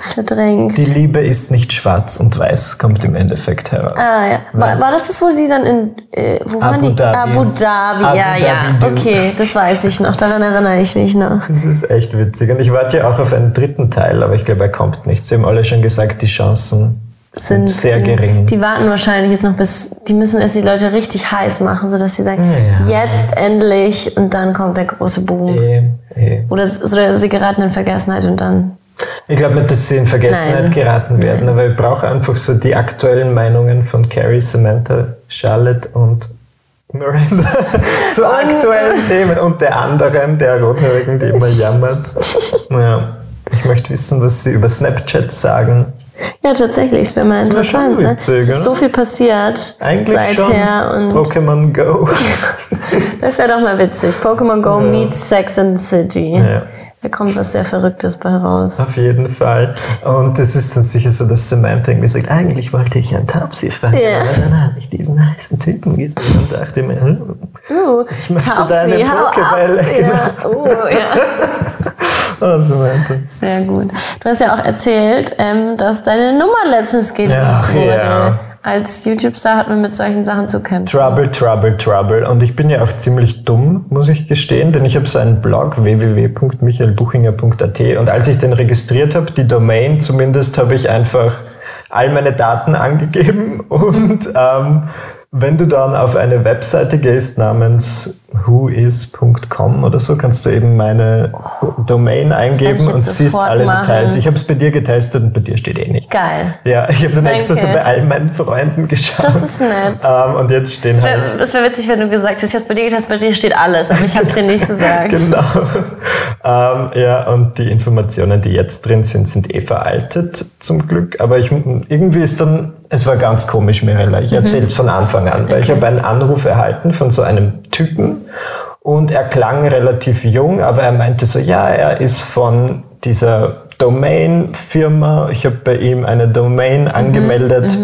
verdrängt. 0.00 0.76
Die 0.76 0.84
Liebe 0.84 1.20
ist 1.20 1.50
nicht 1.50 1.72
schwarz 1.72 2.16
und 2.18 2.38
weiß, 2.38 2.78
kommt 2.78 3.04
im 3.04 3.14
Endeffekt 3.14 3.72
heraus. 3.72 3.92
Ah, 3.96 4.26
ja. 4.30 4.38
War, 4.52 4.78
war 4.80 4.90
das 4.90 5.06
das, 5.08 5.20
wo 5.20 5.30
sie 5.30 5.48
dann 5.48 5.64
in, 5.64 5.90
äh, 6.12 6.38
wo 6.44 6.60
waren 6.60 6.74
Abu 6.76 6.88
die? 6.88 6.94
Dhabi. 6.94 7.16
Abu 7.32 7.44
Dhabi, 7.52 8.04
Abu 8.04 8.16
ja, 8.16 8.36
ja. 8.36 8.54
Dhabi, 8.78 8.94
du. 8.94 9.00
Okay, 9.00 9.32
das 9.36 9.54
weiß 9.54 9.84
ich 9.84 10.00
noch, 10.00 10.16
daran 10.16 10.42
erinnere 10.42 10.80
ich 10.80 10.94
mich 10.94 11.14
noch. 11.14 11.46
Das 11.48 11.64
ist 11.64 11.90
echt 11.90 12.16
witzig. 12.16 12.50
Und 12.50 12.60
ich 12.60 12.72
warte 12.72 12.98
ja 12.98 13.10
auch 13.10 13.18
auf 13.18 13.32
einen 13.32 13.52
dritten 13.52 13.90
Teil, 13.90 14.22
aber 14.22 14.34
ich 14.34 14.44
glaube, 14.44 14.64
er 14.64 14.70
kommt 14.70 15.06
nicht. 15.06 15.26
Sie 15.26 15.34
haben 15.34 15.44
alle 15.44 15.64
schon 15.64 15.82
gesagt, 15.82 16.22
die 16.22 16.26
Chancen 16.26 17.00
sind, 17.32 17.68
sehr 17.68 17.98
die, 17.98 18.04
gering. 18.04 18.46
Die 18.46 18.60
warten 18.60 18.88
wahrscheinlich 18.88 19.30
jetzt 19.30 19.44
noch 19.44 19.52
bis, 19.52 19.90
die 20.08 20.14
müssen 20.14 20.40
erst 20.40 20.56
die 20.56 20.62
Leute 20.62 20.92
richtig 20.92 21.30
heiß 21.30 21.60
machen, 21.60 21.90
sodass 21.90 22.14
sie 22.14 22.22
sagen, 22.22 22.50
Ja. 22.88 23.04
jetzt 23.04 23.36
endlich 23.36 24.16
und 24.16 24.32
dann 24.32 24.54
kommt 24.54 24.78
der 24.78 24.86
große 24.86 25.20
Boom. 25.22 25.58
Eh, 25.58 25.82
eh. 26.14 26.44
Oder, 26.48 26.64
oder 26.64 27.14
sie 27.14 27.28
geraten 27.28 27.62
in 27.62 27.70
Vergessenheit 27.70 28.24
und 28.24 28.40
dann. 28.40 28.78
Ich 29.28 29.36
glaube 29.36 29.56
nicht, 29.56 29.70
dass 29.70 29.88
sie 29.88 29.96
in 29.96 30.06
Vergessenheit 30.06 30.64
Nein. 30.64 30.72
geraten 30.72 31.22
werden, 31.22 31.48
aber 31.48 31.66
ich 31.66 31.76
brauche 31.76 32.06
einfach 32.06 32.36
so 32.36 32.54
die 32.54 32.74
aktuellen 32.74 33.34
Meinungen 33.34 33.82
von 33.84 34.08
Carrie, 34.08 34.40
Samantha, 34.40 35.08
Charlotte 35.28 35.88
und 35.92 36.28
Miranda 36.92 37.44
zu 38.14 38.24
aktuellen 38.24 39.00
Themen 39.08 39.38
und 39.38 39.60
der 39.60 39.76
anderen, 39.76 40.38
der 40.38 40.62
Rothaarigen, 40.62 41.18
die 41.18 41.26
immer 41.26 41.48
jammert. 41.48 42.06
Naja, 42.70 43.16
ich 43.52 43.64
möchte 43.64 43.90
wissen, 43.90 44.20
was 44.20 44.42
sie 44.42 44.52
über 44.52 44.68
Snapchat 44.68 45.30
sagen. 45.30 45.92
Ja, 46.42 46.54
tatsächlich, 46.54 47.08
es 47.08 47.16
wäre 47.16 47.26
mal 47.26 47.40
schon 47.40 47.46
interessant. 47.46 48.00
Ne? 48.00 48.10
witzig, 48.10 48.48
oder? 48.48 48.58
So 48.58 48.74
viel 48.74 48.88
passiert 48.88 49.76
Eigentlich 49.80 50.16
seither 50.16 50.34
schon 50.34 51.08
und 51.08 51.12
Pokémon 51.12 51.72
Go. 51.74 52.08
das 53.20 53.36
wäre 53.38 53.48
doch 53.48 53.60
mal 53.60 53.78
witzig. 53.78 54.14
Pokémon 54.22 54.62
Go 54.62 54.80
meets 54.80 55.28
Sex 55.28 55.58
and 55.58 55.78
the 55.78 55.84
City. 55.84 56.36
Ja. 56.36 56.62
Da 57.06 57.16
kommt 57.16 57.36
was 57.36 57.52
sehr 57.52 57.64
Verrücktes 57.64 58.16
bei 58.16 58.30
raus. 58.36 58.80
Auf 58.80 58.96
jeden 58.96 59.28
Fall. 59.28 59.72
Und 60.04 60.36
es 60.40 60.56
ist 60.56 60.76
dann 60.76 60.82
sicher 60.82 61.12
so, 61.12 61.24
dass 61.24 61.48
Samantha 61.48 61.92
irgendwie 61.92 62.08
sagt, 62.08 62.28
eigentlich 62.28 62.72
wollte 62.72 62.98
ich 62.98 63.14
ein 63.16 63.28
Topsy 63.28 63.70
fangen, 63.70 63.94
Ja. 64.02 64.18
aber 64.22 64.42
dann 64.42 64.64
habe 64.64 64.74
ich 64.80 64.88
diesen 64.90 65.16
heißen 65.24 65.56
Typen 65.60 65.96
gesehen 65.96 66.16
und 66.40 66.52
dachte 66.52 66.82
mir, 66.82 67.00
hm, 67.00 67.36
Uh, 67.70 68.04
ich 68.18 68.28
möchte 68.30 68.50
Topsy, 68.50 68.72
deine. 68.72 69.04
Pokébälle. 69.04 70.00
Ja, 70.00 70.48
uh, 70.48 70.66
ja. 70.90 71.20
Oh, 72.40 72.60
Samantha. 72.60 73.14
Sehr 73.28 73.60
gut. 73.62 73.88
Du 74.20 74.28
hast 74.28 74.40
ja 74.40 74.54
auch 74.54 74.64
erzählt, 74.64 75.34
ähm, 75.38 75.76
dass 75.76 76.02
deine 76.02 76.32
Nummer 76.32 76.68
letztens 76.68 77.14
geleakt 77.14 77.40
Ach, 77.68 77.72
wurde. 77.72 77.86
ja. 77.86 78.38
Als 78.66 79.04
YouTube-Star 79.04 79.56
hat 79.58 79.68
man 79.68 79.80
mit 79.80 79.94
solchen 79.94 80.24
Sachen 80.24 80.48
zu 80.48 80.60
kämpfen. 80.60 80.86
Trouble, 80.98 81.30
Trouble, 81.30 81.76
Trouble. 81.76 82.28
Und 82.28 82.42
ich 82.42 82.56
bin 82.56 82.68
ja 82.68 82.82
auch 82.82 82.90
ziemlich 82.90 83.44
dumm, 83.44 83.84
muss 83.90 84.08
ich 84.08 84.26
gestehen, 84.26 84.72
denn 84.72 84.84
ich 84.84 84.96
habe 84.96 85.06
so 85.06 85.20
einen 85.20 85.40
Blog 85.40 85.80
www.michaelbuchinger.at 85.84 87.80
und 87.96 88.10
als 88.10 88.26
ich 88.26 88.38
den 88.38 88.52
registriert 88.52 89.14
habe, 89.14 89.30
die 89.30 89.46
Domain 89.46 90.00
zumindest, 90.00 90.58
habe 90.58 90.74
ich 90.74 90.90
einfach 90.90 91.44
all 91.90 92.10
meine 92.10 92.32
Daten 92.32 92.74
angegeben 92.74 93.60
und 93.68 94.30
ähm, 94.34 94.88
wenn 95.30 95.58
du 95.58 95.66
dann 95.66 95.94
auf 95.94 96.16
eine 96.16 96.44
Webseite 96.44 96.98
gehst 96.98 97.38
namens 97.38 98.25
whois.com 98.32 99.84
oder 99.84 100.00
so, 100.00 100.16
kannst 100.16 100.44
du 100.46 100.50
eben 100.50 100.76
meine 100.76 101.32
Domain 101.86 102.32
eingeben 102.32 102.88
und 102.88 103.02
siehst 103.02 103.36
alle 103.36 103.64
machen. 103.64 103.82
Details. 103.86 104.14
Ich 104.16 104.26
habe 104.26 104.36
es 104.36 104.44
bei 104.44 104.54
dir 104.54 104.70
getestet 104.70 105.22
und 105.22 105.32
bei 105.32 105.40
dir 105.40 105.56
steht 105.56 105.78
eh 105.78 105.90
nicht. 105.90 106.10
Geil. 106.10 106.54
Ja, 106.64 106.88
ich 106.88 107.04
habe 107.04 107.28
extra 107.30 107.54
so 107.54 107.62
Danke. 107.62 107.78
bei 107.78 107.84
all 107.84 108.02
meinen 108.04 108.32
Freunden 108.32 108.88
geschaut. 108.88 109.24
Das 109.26 109.42
ist 109.42 109.60
nett. 109.60 109.98
Ähm, 110.02 110.34
und 110.36 110.50
jetzt 110.50 110.74
stehen 110.74 110.96
Das 110.96 111.04
halt. 111.04 111.38
wäre 111.38 111.52
wär 111.52 111.70
witzig, 111.70 111.88
wenn 111.88 112.00
du 112.00 112.08
gesagt 112.08 112.36
hättest, 112.36 112.54
ich 112.54 112.60
habe 112.60 112.68
bei 112.68 112.74
dir 112.74 112.84
getestet, 112.84 113.08
bei 113.10 113.16
dir 113.18 113.34
steht 113.34 113.56
alles, 113.56 113.90
aber 113.90 114.04
ich 114.04 114.16
habe 114.16 114.26
es 114.26 114.34
dir 114.34 114.42
nicht 114.42 114.66
gesagt. 114.68 115.10
Genau. 115.10 115.42
ähm, 116.44 116.90
ja, 116.94 117.26
und 117.28 117.58
die 117.58 117.70
Informationen, 117.70 118.40
die 118.40 118.50
jetzt 118.50 118.86
drin 118.86 119.02
sind, 119.02 119.28
sind 119.28 119.54
eh 119.54 119.60
veraltet, 119.60 120.44
zum 120.58 120.86
Glück. 120.86 121.20
Aber 121.20 121.38
ich, 121.38 121.50
irgendwie 121.52 122.20
ist 122.20 122.40
dann, 122.40 122.72
es 122.88 123.06
war 123.06 123.16
ganz 123.16 123.46
komisch, 123.46 123.82
Mirella. 123.82 124.20
Ich 124.20 124.32
erzähle 124.32 124.66
es 124.66 124.74
von 124.74 124.88
Anfang 124.88 125.28
an, 125.28 125.48
weil 125.48 125.60
ich 125.60 125.70
habe 125.70 125.86
einen 125.86 126.00
Anruf 126.00 126.44
erhalten 126.44 126.92
von 126.92 127.10
so 127.10 127.22
einem 127.22 127.62
Typen 127.70 128.15
und 128.80 129.10
er 129.10 129.24
klang 129.24 129.66
relativ 129.66 130.24
jung, 130.24 130.60
aber 130.60 130.82
er 130.82 130.92
meinte 130.92 131.26
so, 131.26 131.38
ja, 131.38 131.68
er 131.68 132.00
ist 132.00 132.22
von 132.22 132.84
dieser 133.04 133.66
Domain-Firma. 133.78 135.30
Ich 135.30 135.44
habe 135.44 135.56
bei 135.56 135.76
ihm 135.76 136.04
eine 136.04 136.28
Domain 136.28 136.88
angemeldet. 136.88 137.76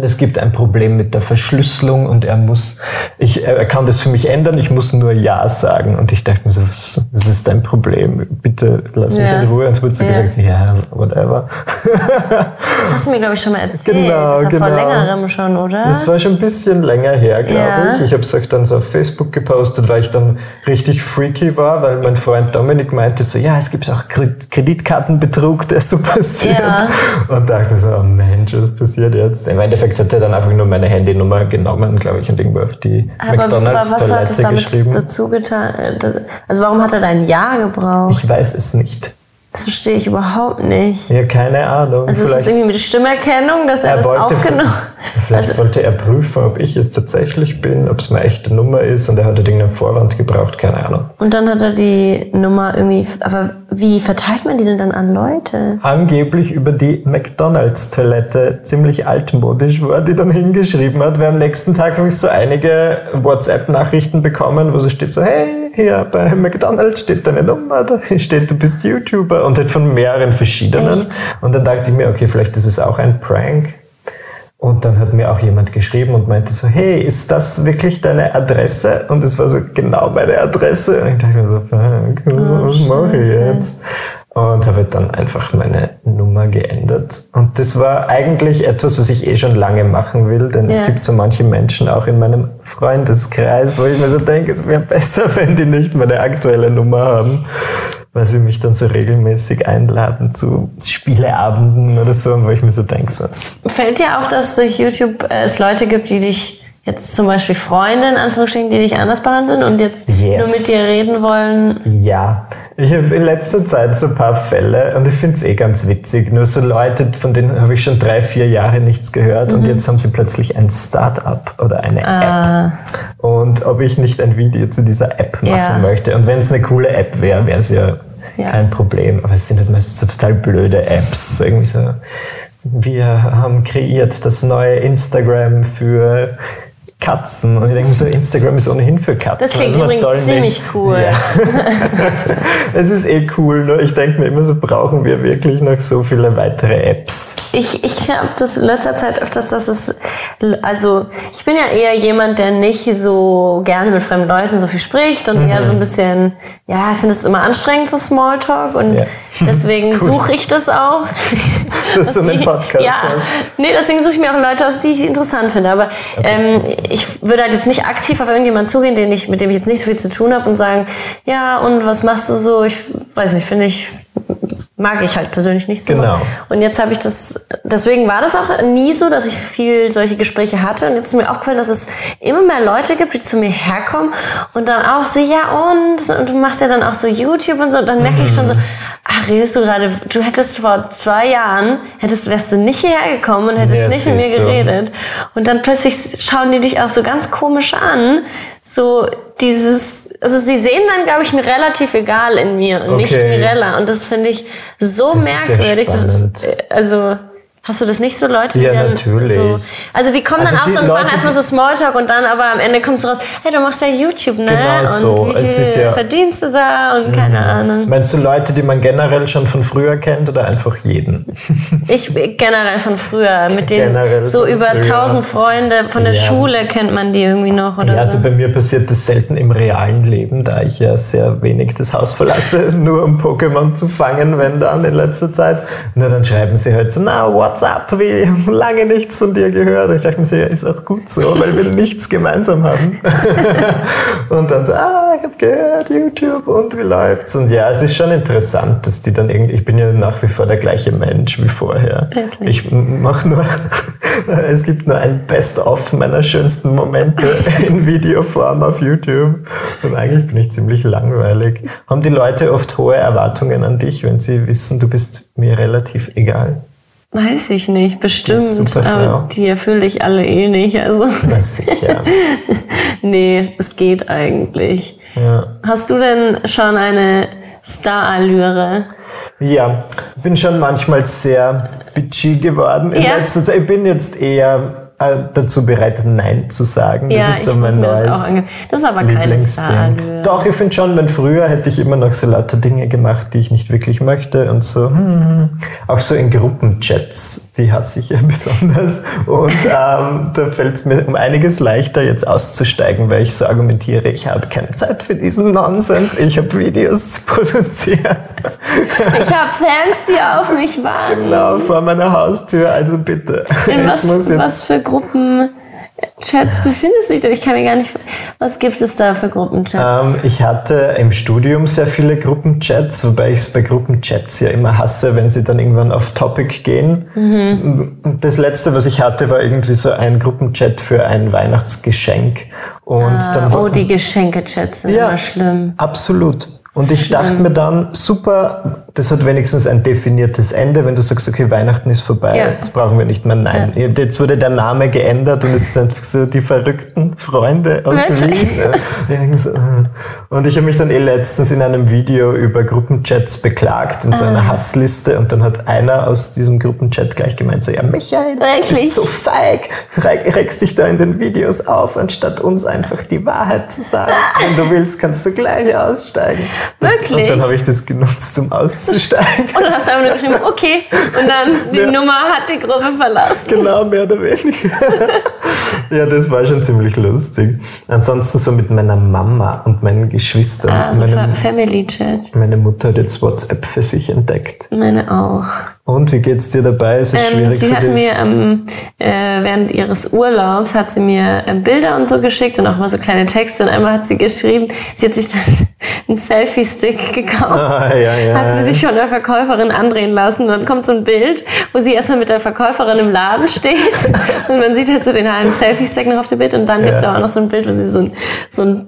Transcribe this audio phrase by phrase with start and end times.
[0.00, 2.78] Und es gibt ein Problem mit der Verschlüsselung und er muss,
[3.18, 5.98] ich, er kann das für mich ändern, ich muss nur Ja sagen.
[5.98, 8.26] Und ich dachte mir so, was, was ist dein Problem?
[8.40, 9.42] Bitte lass mich Ja.
[9.42, 9.66] in Ruhe.
[9.68, 10.08] Und so so Ja.
[10.08, 11.48] gesagt, ja, whatever.
[11.84, 13.84] Das hast du mir, glaube ich, schon mal erzählt.
[13.98, 14.74] Genau, das war vor genau.
[14.74, 15.84] längerem schon, oder?
[15.84, 17.94] Das war schon ein bisschen länger her, glaube Ja.
[17.96, 18.00] ich.
[18.02, 21.82] Ich habe es auch dann so auf Facebook gepostet, weil ich dann richtig freaky war,
[21.82, 26.58] weil mein Freund Dominik meinte so, ja, es gibt auch Kre- Kreditkartenbetrug, der so passiert.
[26.58, 26.88] Ja.
[27.28, 29.46] Und dachte mir so, oh Mensch, was passiert jetzt?
[29.46, 32.76] Im Endeffekt hat er dann einfach nur meine Handynummer genommen, glaube ich, und irgendwo auf
[32.76, 34.90] die aber, aber was hat es McDonalds-Toilette damit geschrieben.
[34.92, 35.74] dazu getan?
[35.98, 36.12] Da-
[36.48, 38.22] Also warum hat er dein Ja gebraucht?
[38.22, 39.14] Ich weiß es nicht.
[39.52, 41.10] Das verstehe ich überhaupt nicht.
[41.10, 42.06] Ja, keine Ahnung.
[42.06, 44.70] Also ist das Vielleicht- irgendwie mit Stimmerkennung, dass er, er das aufgenommen
[45.26, 48.80] vielleicht Also, wollte er prüfen, ob ich es tatsächlich bin, ob es meine echte Nummer
[48.80, 51.06] ist und er hat halt irgendeinen Vorwand gebraucht, keine Ahnung.
[51.18, 53.04] und dann hat er die Nummer irgendwie.
[53.20, 55.78] Aber wie verteilt man die denn dann an Leute?
[55.82, 61.18] Angeblich über die McDonalds-Toilette, ziemlich altmodisch, wo er die dann hingeschrieben hat.
[61.18, 65.59] Wir am nächsten Tag habe ich so einige WhatsApp-Nachrichten bekommen, wo so steht so, hey,
[65.74, 70.32] hier bei McDonalds steht deine Nummer, da steht, du bist YouTuber und halt von mehreren
[70.32, 71.00] verschiedenen.
[71.00, 71.08] Echt?
[71.40, 73.74] Und dann dachte ich mir, okay, vielleicht ist es auch ein Prank.
[74.58, 78.34] Und dann hat mir auch jemand geschrieben und meinte so, hey, ist das wirklich deine
[78.34, 79.06] Adresse?
[79.08, 81.00] Und es war so genau meine Adresse.
[81.00, 81.80] Und ich dachte mir so, fuck,
[82.26, 83.80] was, Oh, was mache ich jetzt?
[84.32, 87.24] Und habe dann einfach meine Nummer geändert.
[87.32, 90.86] Und das war eigentlich etwas, was ich eh schon lange machen will, denn es Ja.
[90.86, 94.80] gibt so manche Menschen auch in meinem Freundeskreis, wo ich mir so denke, es wäre
[94.82, 97.44] besser, wenn die nicht meine aktuelle Nummer haben,
[98.12, 102.82] weil sie mich dann so regelmäßig einladen zu Spieleabenden oder so, wo ich mir so
[102.84, 103.24] denke, so,
[103.66, 107.26] Fällt dir auf, dass es durch YouTube äh, es Leute gibt, die dich jetzt zum
[107.26, 110.38] Beispiel Freunde in Anführungsstrichen, die dich anders behandeln und jetzt Yes.
[110.46, 111.80] nur mit dir reden wollen?
[111.84, 112.46] Ja,
[112.76, 115.86] ich habe in letzter Zeit so ein paar Fälle und ich finde es eh ganz
[115.86, 116.32] witzig.
[116.32, 119.58] Nur so Leute, von denen habe ich schon drei, vier Jahre nichts gehört Mhm.
[119.58, 122.64] und jetzt haben sie plötzlich ein Start-up oder eine Ah.
[122.66, 122.72] App.
[123.18, 125.78] Und ob ich nicht ein Video zu dieser App machen Ja.
[125.78, 126.14] möchte.
[126.16, 127.96] Und wenn es eine coole App wäre, wäre es ja,
[128.38, 128.48] Ja.
[128.52, 129.22] kein Problem.
[129.22, 131.40] Aber es sind halt meistens so total blöde Apps.
[131.40, 131.90] Irgendwie so,
[132.64, 136.38] wir haben kreiert das neue Instagram für
[137.00, 137.56] Katzen.
[137.56, 139.38] Und ich denke mir so, Instagram ist ohnehin für Katzen.
[139.40, 140.98] Das klingt also übrigens ziemlich nicht, cool.
[140.98, 141.16] Ja.
[142.74, 146.02] es ist eh cool, nur ich denke mir immer so, brauchen wir wirklich noch so
[146.02, 147.36] viele weitere Apps?
[147.52, 149.96] Ich, ich habe das in letzter Zeit öfters, dass es,
[150.62, 154.78] also ich bin ja eher jemand, der nicht so gerne mit fremden Leuten so viel
[154.78, 155.50] spricht und mhm.
[155.50, 156.34] eher so ein bisschen,
[156.66, 159.04] ja, ich finde es immer anstrengend, so Smalltalk und ja.
[159.40, 159.98] deswegen cool.
[159.98, 161.06] suche ich das auch.
[161.96, 162.84] Das ist so ein Podcast.
[162.84, 163.02] Ja,
[163.56, 165.70] nee, deswegen suche ich mir auch Leute aus, die ich interessant finde.
[165.70, 166.28] Aber okay.
[166.28, 169.56] ähm, ich würde halt jetzt nicht aktiv auf irgendjemanden zugehen, den ich, mit dem ich
[169.56, 170.86] jetzt nicht so viel zu tun habe und sagen,
[171.24, 172.64] ja, und was machst du so?
[172.64, 172.76] Ich
[173.14, 173.88] weiß nicht, finde ich,
[174.76, 175.92] mag ich halt persönlich nicht so.
[175.92, 176.20] Genau.
[176.48, 180.16] Und jetzt habe ich das, deswegen war das auch nie so, dass ich viel solche
[180.16, 180.88] Gespräche hatte.
[180.88, 181.86] Und jetzt ist mir aufgefallen, dass es
[182.18, 184.12] immer mehr Leute gibt, die zu mir herkommen
[184.54, 187.70] und dann auch so, ja und, und du machst ja dann auch so YouTube und
[187.70, 187.78] so.
[187.78, 188.26] Und dann merke mhm.
[188.26, 188.54] ich schon so,
[189.04, 193.48] ach, redest du gerade, du hättest vor zwei Jahren, hättest, wärst du nicht hierher gekommen
[193.50, 194.88] und hättest ja, nicht mit mir geredet.
[194.88, 195.38] Du.
[195.40, 198.24] Und dann plötzlich schauen die dich auch so ganz komisch an.
[198.62, 199.08] So
[199.40, 203.02] dieses, also sie sehen dann, glaube ich, mir relativ egal in mir und okay.
[203.02, 203.78] nicht Mirella.
[203.78, 204.46] Und das finde ich
[204.78, 205.88] so das merkwürdig.
[205.88, 207.16] Ist ja also
[207.62, 208.58] Hast du das nicht so, Leute?
[208.58, 209.34] Ja, natürlich.
[209.34, 209.60] So,
[209.92, 212.52] also die kommen also dann auch so und machen erstmal so Smalltalk und dann aber
[212.54, 214.46] am Ende kommt raus, hey, du machst ja YouTube, ne?
[214.46, 215.32] Genau und so.
[215.34, 217.12] Wie es ist ja verdienst du da und mhm.
[217.12, 217.86] keine Ahnung.
[217.86, 221.26] Meinst du Leute, die man generell schon von früher kennt oder einfach jeden?
[221.88, 223.50] ich generell von früher.
[223.50, 226.22] Mit denen so über tausend Freunde von der ja.
[226.22, 228.16] Schule kennt man die irgendwie noch oder ja, so.
[228.16, 231.92] also bei mir passiert das selten im realen Leben, da ich ja sehr wenig das
[231.92, 235.58] Haus verlasse, nur um Pokémon zu fangen, wenn dann in letzter Zeit.
[235.94, 237.98] Nur dann schreiben sie halt so, na, what's up?
[237.98, 239.90] Wie lange nichts von dir gehört.
[239.90, 243.00] Ich dachte mir so, ja, ist auch gut so, weil wir nichts gemeinsam haben.
[244.28, 247.34] und dann so, ah, ich habe gehört, YouTube und wie läuft's?
[247.34, 250.28] Und ja, es ist schon interessant, dass die dann irgendwie, ich bin ja nach wie
[250.28, 252.08] vor der gleiche Mensch wie vorher.
[252.12, 252.64] Wirklich?
[252.64, 253.44] Ich mache nur,
[254.48, 257.26] es gibt nur ein Best-of meiner schönsten Momente
[257.66, 259.34] in Videoform auf YouTube.
[259.82, 261.62] Und eigentlich bin ich ziemlich langweilig.
[261.88, 266.12] Haben die Leute oft hohe Erwartungen an dich, wenn sie wissen, du bist mir relativ
[266.14, 266.62] egal?
[267.12, 268.76] Weiß ich nicht, bestimmt.
[268.76, 270.78] Aber die erfülle ich alle eh nicht.
[270.78, 271.08] Also.
[271.28, 272.02] Na sicher.
[273.02, 274.96] nee, es geht eigentlich.
[275.16, 275.58] Ja.
[275.66, 277.28] Hast du denn schon eine
[277.64, 278.86] Star-Allüre?
[279.40, 279.86] Ja,
[280.22, 283.16] bin schon manchmal sehr bitchy geworden in ja.
[283.16, 283.58] letzter Zeit.
[283.58, 287.08] Ich bin jetzt eher dazu bereit, Nein zu sagen.
[287.08, 288.32] Das ja, ist so mein neues das,
[288.70, 289.02] das ist aber
[289.46, 289.92] Star
[290.22, 293.38] Doch, ich finde schon, wenn früher hätte ich immer noch so lauter Dinge gemacht, die
[293.38, 294.90] ich nicht wirklich möchte und so.
[294.90, 295.48] Hm, hm, hm.
[295.86, 299.02] auch so in Gruppenchats, die hasse ich ja besonders.
[299.26, 304.08] Und ähm, da fällt es mir um einiges leichter, jetzt auszusteigen, weil ich so argumentiere,
[304.08, 308.16] ich habe keine Zeit für diesen Nonsens, ich habe Videos zu produzieren.
[309.20, 311.24] Ich habe Fans, die auf mich warten.
[311.24, 313.44] Genau, vor meiner Haustür, also bitte.
[313.66, 314.80] In was, was für
[316.00, 317.32] Gruppenchats befindest du dich denn?
[317.32, 317.92] Ich kann mir gar nicht.
[318.38, 320.06] Was gibt es da für Gruppenchats?
[320.06, 324.78] Ähm, ich hatte im Studium sehr viele Gruppenchats, wobei ich es bei Gruppenchats ja immer
[324.78, 327.08] hasse, wenn sie dann irgendwann auf Topic gehen.
[327.14, 327.98] Mhm.
[328.20, 332.46] Das letzte, was ich hatte, war irgendwie so ein Gruppenchat für ein Weihnachtsgeschenk.
[332.84, 335.74] Und ah, dann oh, die Geschenke-Chats sind ja, immer schlimm.
[335.76, 336.48] Absolut.
[336.72, 341.28] Und ich dachte mir dann, super, das hat wenigstens ein definiertes Ende, wenn du sagst,
[341.28, 342.52] okay, Weihnachten ist vorbei, ja.
[342.52, 343.36] das brauchen wir nicht mehr.
[343.36, 343.88] Nein, ja.
[343.88, 348.48] jetzt wurde der Name geändert und es sind so die verrückten Freunde aus Wien.
[349.08, 349.84] Äh.
[350.28, 354.24] Und ich habe mich dann eh letztens in einem Video über Gruppenchats beklagt, in so
[354.24, 354.48] einer ah.
[354.48, 358.94] Hassliste und dann hat einer aus diesem Gruppenchat gleich gemeint, so, ja, Michael, du bist
[358.94, 359.68] so feig,
[360.04, 364.12] regst dich da in den Videos auf, anstatt uns einfach die Wahrheit zu sagen.
[364.40, 366.44] Wenn du willst, kannst du gleich aussteigen.
[366.80, 367.22] Wirklich?
[367.22, 369.46] Und dann habe ich das genutzt, um auszusteigen.
[369.54, 370.84] Und dann hast du einfach nur geschrieben, okay.
[371.20, 371.90] Und dann die ja.
[371.90, 373.48] Nummer hat die Gruppe verlassen.
[373.48, 374.70] Genau, mehr oder weniger.
[375.90, 377.58] ja, das war schon ziemlich lustig.
[377.88, 380.70] Ansonsten so mit meiner Mama und meinen Geschwistern.
[380.70, 382.34] Ah, so meine, Family Chat.
[382.34, 384.68] Meine Mutter hat jetzt WhatsApp für sich entdeckt.
[384.70, 385.44] Meine auch.
[385.94, 386.98] Und wie geht's dir dabei?
[387.00, 387.90] Ist es ähm, schwierig sie für hat dich?
[387.92, 388.66] mir ähm,
[388.98, 389.08] äh,
[389.42, 392.98] während ihres Urlaubs hat sie mir äh, Bilder und so geschickt und auch mal so
[392.98, 393.64] kleine Texte.
[393.64, 395.40] Und einmal hat sie geschrieben, sie hat sich dann
[396.08, 397.50] einen Selfie-Stick gekauft.
[397.50, 400.42] Ah, ja, ja, hat sie sich von der Verkäuferin andrehen lassen.
[400.42, 403.76] Und dann kommt so ein Bild, wo sie erstmal mit der Verkäuferin im Laden steht.
[404.48, 406.54] und man sieht halt so den halben Selfie-Stick noch auf dem Bild.
[406.54, 406.90] Und dann ja.
[406.90, 408.12] gibt es auch noch so ein Bild, wo sie so ein,
[408.50, 408.86] so ein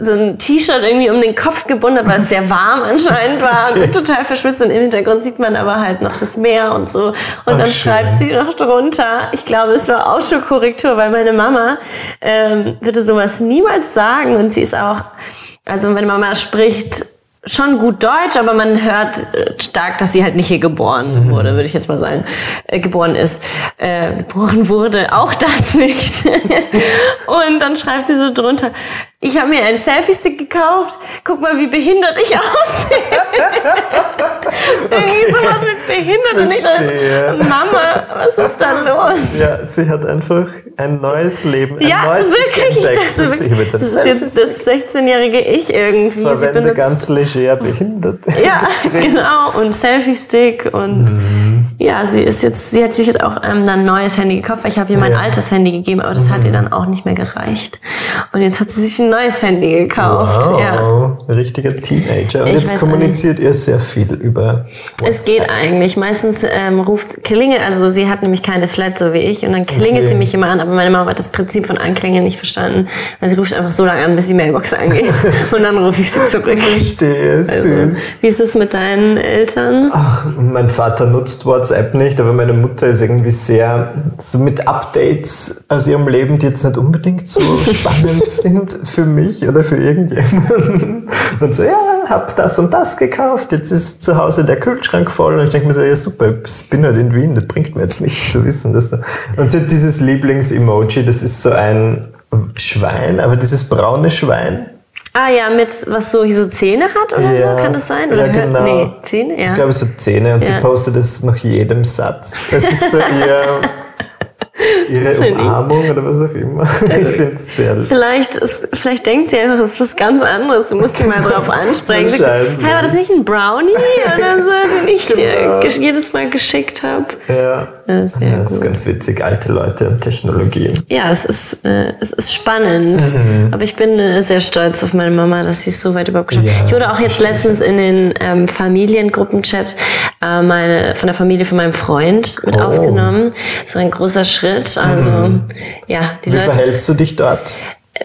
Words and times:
so 0.00 0.12
ein 0.12 0.38
T-Shirt 0.38 0.82
irgendwie 0.82 1.10
um 1.10 1.20
den 1.20 1.34
Kopf 1.34 1.66
gebunden 1.66 1.98
hat, 1.98 2.08
weil 2.08 2.20
es 2.20 2.30
sehr 2.30 2.48
warm 2.48 2.82
anscheinend 2.90 3.42
war 3.42 3.70
okay. 3.70 3.84
und 3.84 3.94
so 3.94 4.00
total 4.00 4.24
verschwitzt 4.24 4.62
und 4.62 4.70
im 4.70 4.80
Hintergrund 4.80 5.22
sieht 5.22 5.38
man 5.38 5.54
aber 5.54 5.80
halt 5.80 6.00
noch 6.00 6.16
das 6.16 6.36
Meer 6.36 6.74
und 6.74 6.90
so. 6.90 7.08
Und 7.08 7.14
Ach, 7.44 7.58
dann 7.58 7.66
schön. 7.66 7.92
schreibt 7.92 8.16
sie 8.16 8.32
noch 8.32 8.54
drunter, 8.54 9.28
ich 9.32 9.44
glaube, 9.44 9.72
es 9.72 9.88
war 9.88 10.14
Autokorrektur, 10.14 10.96
weil 10.96 11.10
meine 11.10 11.32
Mama 11.32 11.78
ähm, 12.20 12.78
würde 12.80 13.02
sowas 13.02 13.40
niemals 13.40 13.92
sagen 13.92 14.36
und 14.36 14.50
sie 14.50 14.62
ist 14.62 14.74
auch, 14.74 15.02
also 15.64 15.90
meine 15.90 16.06
Mama 16.06 16.34
spricht 16.34 17.04
schon 17.44 17.78
gut 17.78 18.02
Deutsch, 18.02 18.36
aber 18.38 18.54
man 18.54 18.82
hört 18.82 19.18
äh, 19.34 19.60
stark, 19.60 19.98
dass 19.98 20.12
sie 20.12 20.22
halt 20.22 20.36
nicht 20.36 20.46
hier 20.46 20.60
geboren 20.60 21.26
mhm. 21.26 21.30
wurde, 21.30 21.52
würde 21.54 21.64
ich 21.64 21.72
jetzt 21.72 21.88
mal 21.88 21.98
sagen. 21.98 22.24
Äh, 22.66 22.78
geboren 22.78 23.16
ist. 23.16 23.42
Äh, 23.78 24.16
geboren 24.18 24.68
wurde, 24.68 25.12
auch 25.12 25.34
das 25.34 25.74
nicht. 25.74 26.24
und 27.26 27.60
dann 27.60 27.76
schreibt 27.76 28.06
sie 28.06 28.16
so 28.16 28.32
drunter, 28.32 28.70
ich 29.24 29.38
habe 29.38 29.48
mir 29.50 29.62
einen 29.62 29.78
Selfie-Stick 29.78 30.36
gekauft. 30.36 30.98
Guck 31.22 31.40
mal, 31.40 31.56
wie 31.56 31.68
behindert 31.68 32.16
ich 32.20 32.36
aussehe. 32.36 32.98
Irgendwie 34.90 35.10
okay. 35.10 35.32
sowas 35.32 35.56
mit 35.62 35.86
behindert 35.86 36.34
und 36.34 36.48
nicht. 36.48 37.48
Mama, 37.48 38.04
was 38.14 38.46
ist 38.46 38.60
da 38.60 38.80
los? 38.82 39.38
Ja, 39.38 39.64
sie 39.64 39.88
hat 39.88 40.04
einfach 40.04 40.48
ein 40.76 41.00
neues 41.00 41.44
Leben, 41.44 41.78
ein 41.78 41.86
ja, 41.88 42.04
neues 42.04 42.32
wirklich, 42.32 42.78
Ich 42.78 42.82
dachte, 42.82 43.22
das, 43.22 43.40
ich 43.40 43.52
jetzt 43.52 43.74
das 43.74 43.94
ist 43.94 44.04
jetzt 44.04 44.36
das 44.36 44.66
16-jährige 44.66 45.38
Ich 45.40 45.72
irgendwie. 45.72 46.22
Verwende 46.22 46.74
ganz 46.74 47.08
leger 47.08 47.56
behindert. 47.56 48.18
Ja, 48.44 48.68
genau. 49.00 49.52
Und 49.56 49.72
Selfie-Stick 49.72 50.70
und 50.72 51.04
mhm. 51.04 51.51
Ja, 51.82 52.06
sie 52.06 52.20
ist 52.20 52.42
jetzt, 52.42 52.70
sie 52.70 52.84
hat 52.84 52.94
sich 52.94 53.08
jetzt 53.08 53.22
auch 53.22 53.42
ähm, 53.42 53.66
dann 53.66 53.80
ein 53.80 53.84
neues 53.84 54.16
Handy 54.16 54.36
gekauft, 54.36 54.62
ich 54.66 54.78
habe 54.78 54.92
ihr 54.92 54.98
mein 54.98 55.12
ja. 55.12 55.18
altes 55.18 55.50
Handy 55.50 55.72
gegeben, 55.72 56.00
aber 56.00 56.14
das 56.14 56.26
mhm. 56.26 56.30
hat 56.30 56.44
ihr 56.44 56.52
dann 56.52 56.72
auch 56.72 56.86
nicht 56.86 57.04
mehr 57.04 57.14
gereicht. 57.14 57.80
Und 58.32 58.40
jetzt 58.40 58.60
hat 58.60 58.70
sie 58.70 58.82
sich 58.82 59.00
ein 59.00 59.10
neues 59.10 59.42
Handy 59.42 59.70
gekauft. 59.70 60.52
Wow, 60.52 60.60
ja. 60.60 61.34
richtiger 61.34 61.74
Teenager. 61.74 62.44
Und 62.44 62.50
ich 62.50 62.60
jetzt 62.60 62.78
kommuniziert 62.78 63.40
ihr 63.40 63.52
sehr 63.52 63.80
viel 63.80 64.12
über 64.14 64.66
WhatsApp. 64.98 65.08
Es 65.08 65.26
geht 65.26 65.50
eigentlich. 65.50 65.96
Meistens 65.96 66.44
ähm, 66.44 66.80
ruft 66.80 67.24
klingelt, 67.24 67.60
also 67.60 67.88
sie 67.88 68.08
hat 68.08 68.22
nämlich 68.22 68.44
keine 68.44 68.68
Flat 68.68 68.98
so 68.98 69.12
wie 69.12 69.18
ich 69.18 69.44
und 69.44 69.52
dann 69.52 69.66
klingelt 69.66 70.04
okay. 70.04 70.08
sie 70.08 70.14
mich 70.14 70.32
immer 70.34 70.46
an, 70.46 70.60
aber 70.60 70.72
meine 70.72 70.90
Mama 70.90 71.10
hat 71.10 71.18
das 71.18 71.32
Prinzip 71.32 71.66
von 71.66 71.78
Anklingeln 71.78 72.22
nicht 72.22 72.38
verstanden, 72.38 72.88
weil 73.20 73.30
sie 73.30 73.36
ruft 73.36 73.54
einfach 73.54 73.72
so 73.72 73.84
lange 73.84 74.04
an, 74.04 74.14
bis 74.14 74.28
die 74.28 74.34
Mailbox 74.34 74.72
angeht 74.72 75.12
und 75.50 75.62
dann 75.62 75.78
rufe 75.78 76.00
ich 76.00 76.12
sie 76.12 76.20
zurück. 76.30 76.52
Ich 76.54 76.62
verstehe, 76.62 77.38
also, 77.38 77.66
süß. 77.66 78.18
Wie 78.22 78.26
ist 78.28 78.40
es 78.40 78.54
mit 78.54 78.72
deinen 78.72 79.16
Eltern? 79.16 79.90
Ach, 79.92 80.26
mein 80.38 80.68
Vater 80.68 81.06
nutzt 81.06 81.44
WhatsApp 81.44 81.71
nicht, 81.94 82.20
aber 82.20 82.32
meine 82.32 82.54
Mutter 82.54 82.86
ist 82.86 83.02
irgendwie 83.02 83.30
sehr 83.30 83.92
so 84.18 84.38
mit 84.38 84.66
Updates 84.66 85.64
aus 85.68 85.86
ihrem 85.86 86.08
Leben, 86.08 86.38
die 86.38 86.46
jetzt 86.46 86.64
nicht 86.64 86.78
unbedingt 86.78 87.28
so 87.28 87.42
spannend 87.72 88.26
sind 88.26 88.72
für 88.84 89.02
für 89.02 89.06
mich 89.06 89.48
oder 89.48 89.62
für 89.62 89.76
irgendjemanden. 89.76 91.08
Und 91.40 91.54
so, 91.54 91.62
ja, 91.64 92.04
hab 92.08 92.34
das 92.36 92.58
und 92.58 92.72
das 92.72 92.96
gekauft, 92.96 93.52
jetzt 93.52 93.70
ist 93.70 94.02
zu 94.02 94.16
Hause 94.16 94.44
der 94.44 94.58
Kühlschrank 94.60 95.10
voll. 95.10 95.38
Und 95.38 95.44
ich 95.44 95.50
denke 95.50 95.66
mir 95.66 95.74
so, 95.74 95.82
ja 95.82 95.96
super, 95.96 96.34
ich 96.44 96.70
bin 96.70 96.84
halt 96.84 96.96
in 96.96 97.14
Wien, 97.14 97.34
das 97.34 97.46
bringt 97.46 97.74
mir 97.74 97.82
jetzt 97.82 98.00
nichts 98.00 98.32
zu 98.32 98.44
wissen. 98.44 98.72
Dass 98.72 98.90
da 98.90 99.00
und 99.36 99.50
sie 99.50 99.60
hat 99.60 99.70
dieses 99.70 100.00
Lieblings-Emoji, 100.00 101.04
das 101.04 101.22
ist 101.22 101.42
so 101.42 101.50
ein 101.50 102.08
Schwein, 102.54 103.20
aber 103.20 103.36
dieses 103.36 103.64
braune 103.64 104.10
Schwein. 104.10 104.66
Ah 105.14 105.28
ja, 105.28 105.50
mit 105.50 105.68
was 105.88 106.10
so, 106.10 106.24
so 106.32 106.46
Zähne 106.46 106.84
hat 106.84 107.12
oder 107.12 107.32
ja, 107.32 107.56
so, 107.56 107.62
kann 107.62 107.74
das 107.74 107.86
sein? 107.86 108.10
Oder 108.10 108.26
ja, 108.28 108.32
genau. 108.32 108.62
Nee, 108.62 108.90
Zähne, 109.02 109.38
ja. 109.38 109.48
Ich 109.48 109.54
glaube 109.54 109.72
so 109.72 109.86
Zähne 109.96 110.34
und 110.34 110.46
ja. 110.46 110.54
sie 110.54 110.60
postet 110.62 110.96
es 110.96 111.22
nach 111.22 111.36
jedem 111.36 111.84
Satz. 111.84 112.48
Es 112.50 112.64
ist 112.64 112.90
so 112.90 112.98
ihr 113.26 113.60
ihre 114.88 115.32
Umarmung 115.32 115.90
oder 115.90 116.04
was 116.04 116.20
auch 116.20 116.34
immer. 116.34 116.62
Ich 117.02 117.16
finde 117.16 117.36
es 117.36 117.56
sehr 117.56 117.76
vielleicht, 117.76 118.34
ist, 118.36 118.68
vielleicht 118.72 119.06
denkt 119.06 119.30
sie 119.30 119.38
einfach, 119.38 119.58
das 119.58 119.72
ist 119.72 119.80
was 119.80 119.96
ganz 119.96 120.22
anderes. 120.22 120.68
Du 120.68 120.76
musst 120.76 120.96
sie 120.96 121.04
mal 121.04 121.20
drauf 121.20 121.48
ansprechen. 121.50 122.24
Hey, 122.24 122.72
war 122.74 122.82
das 122.82 122.92
nicht 122.92 123.10
ein 123.10 123.24
Brownie 123.24 123.72
oder 124.16 124.38
so, 124.38 124.86
den 124.86 124.88
ich 124.94 125.06
genau. 125.06 125.60
dir 125.60 125.68
jedes 125.68 126.12
Mal 126.12 126.30
geschickt 126.30 126.82
habe? 126.82 127.06
Ja. 127.28 127.68
Das 127.86 128.14
ist, 128.14 128.22
ja, 128.22 128.38
das 128.38 128.52
ist 128.52 128.60
ganz 128.62 128.86
witzig, 128.86 129.24
alte 129.24 129.52
Leute 129.52 129.88
und 129.88 130.00
Technologie. 130.00 130.72
Ja, 130.88 131.10
es 131.10 131.24
ist, 131.24 131.64
äh, 131.64 131.92
es 132.00 132.12
ist 132.12 132.32
spannend. 132.32 133.00
Mhm. 133.00 133.48
Aber 133.50 133.64
ich 133.64 133.74
bin 133.74 133.98
äh, 133.98 134.22
sehr 134.22 134.40
stolz 134.40 134.84
auf 134.84 134.94
meine 134.94 135.10
Mama, 135.10 135.42
dass 135.42 135.62
sie 135.62 135.70
es 135.70 135.80
so 135.80 135.94
weit 135.94 136.08
überhaupt 136.08 136.28
geschafft 136.28 136.48
hat. 136.48 136.58
Ja, 136.58 136.66
ich 136.66 136.72
wurde 136.72 136.90
auch 136.90 137.00
jetzt 137.00 137.20
letztens 137.20 137.60
in 137.60 137.76
den 137.76 138.14
ähm, 138.20 138.46
Familiengruppenchat 138.46 139.74
äh, 140.22 140.42
meine, 140.42 140.94
von 140.94 141.08
der 141.08 141.14
Familie 141.14 141.44
von 141.44 141.56
meinem 141.56 141.72
Freund 141.72 142.36
mit 142.44 142.56
oh. 142.56 142.60
aufgenommen. 142.60 143.32
Das 143.64 143.74
war 143.74 143.82
ein 143.82 143.90
großer 143.90 144.24
Schritt. 144.24 144.51
Also, 144.78 145.10
mhm. 145.10 145.48
ja, 145.86 146.10
die 146.24 146.32
Wie 146.32 146.36
Leute, 146.36 146.50
verhältst 146.50 146.88
du 146.88 146.94
dich 146.94 147.16
dort? 147.16 147.54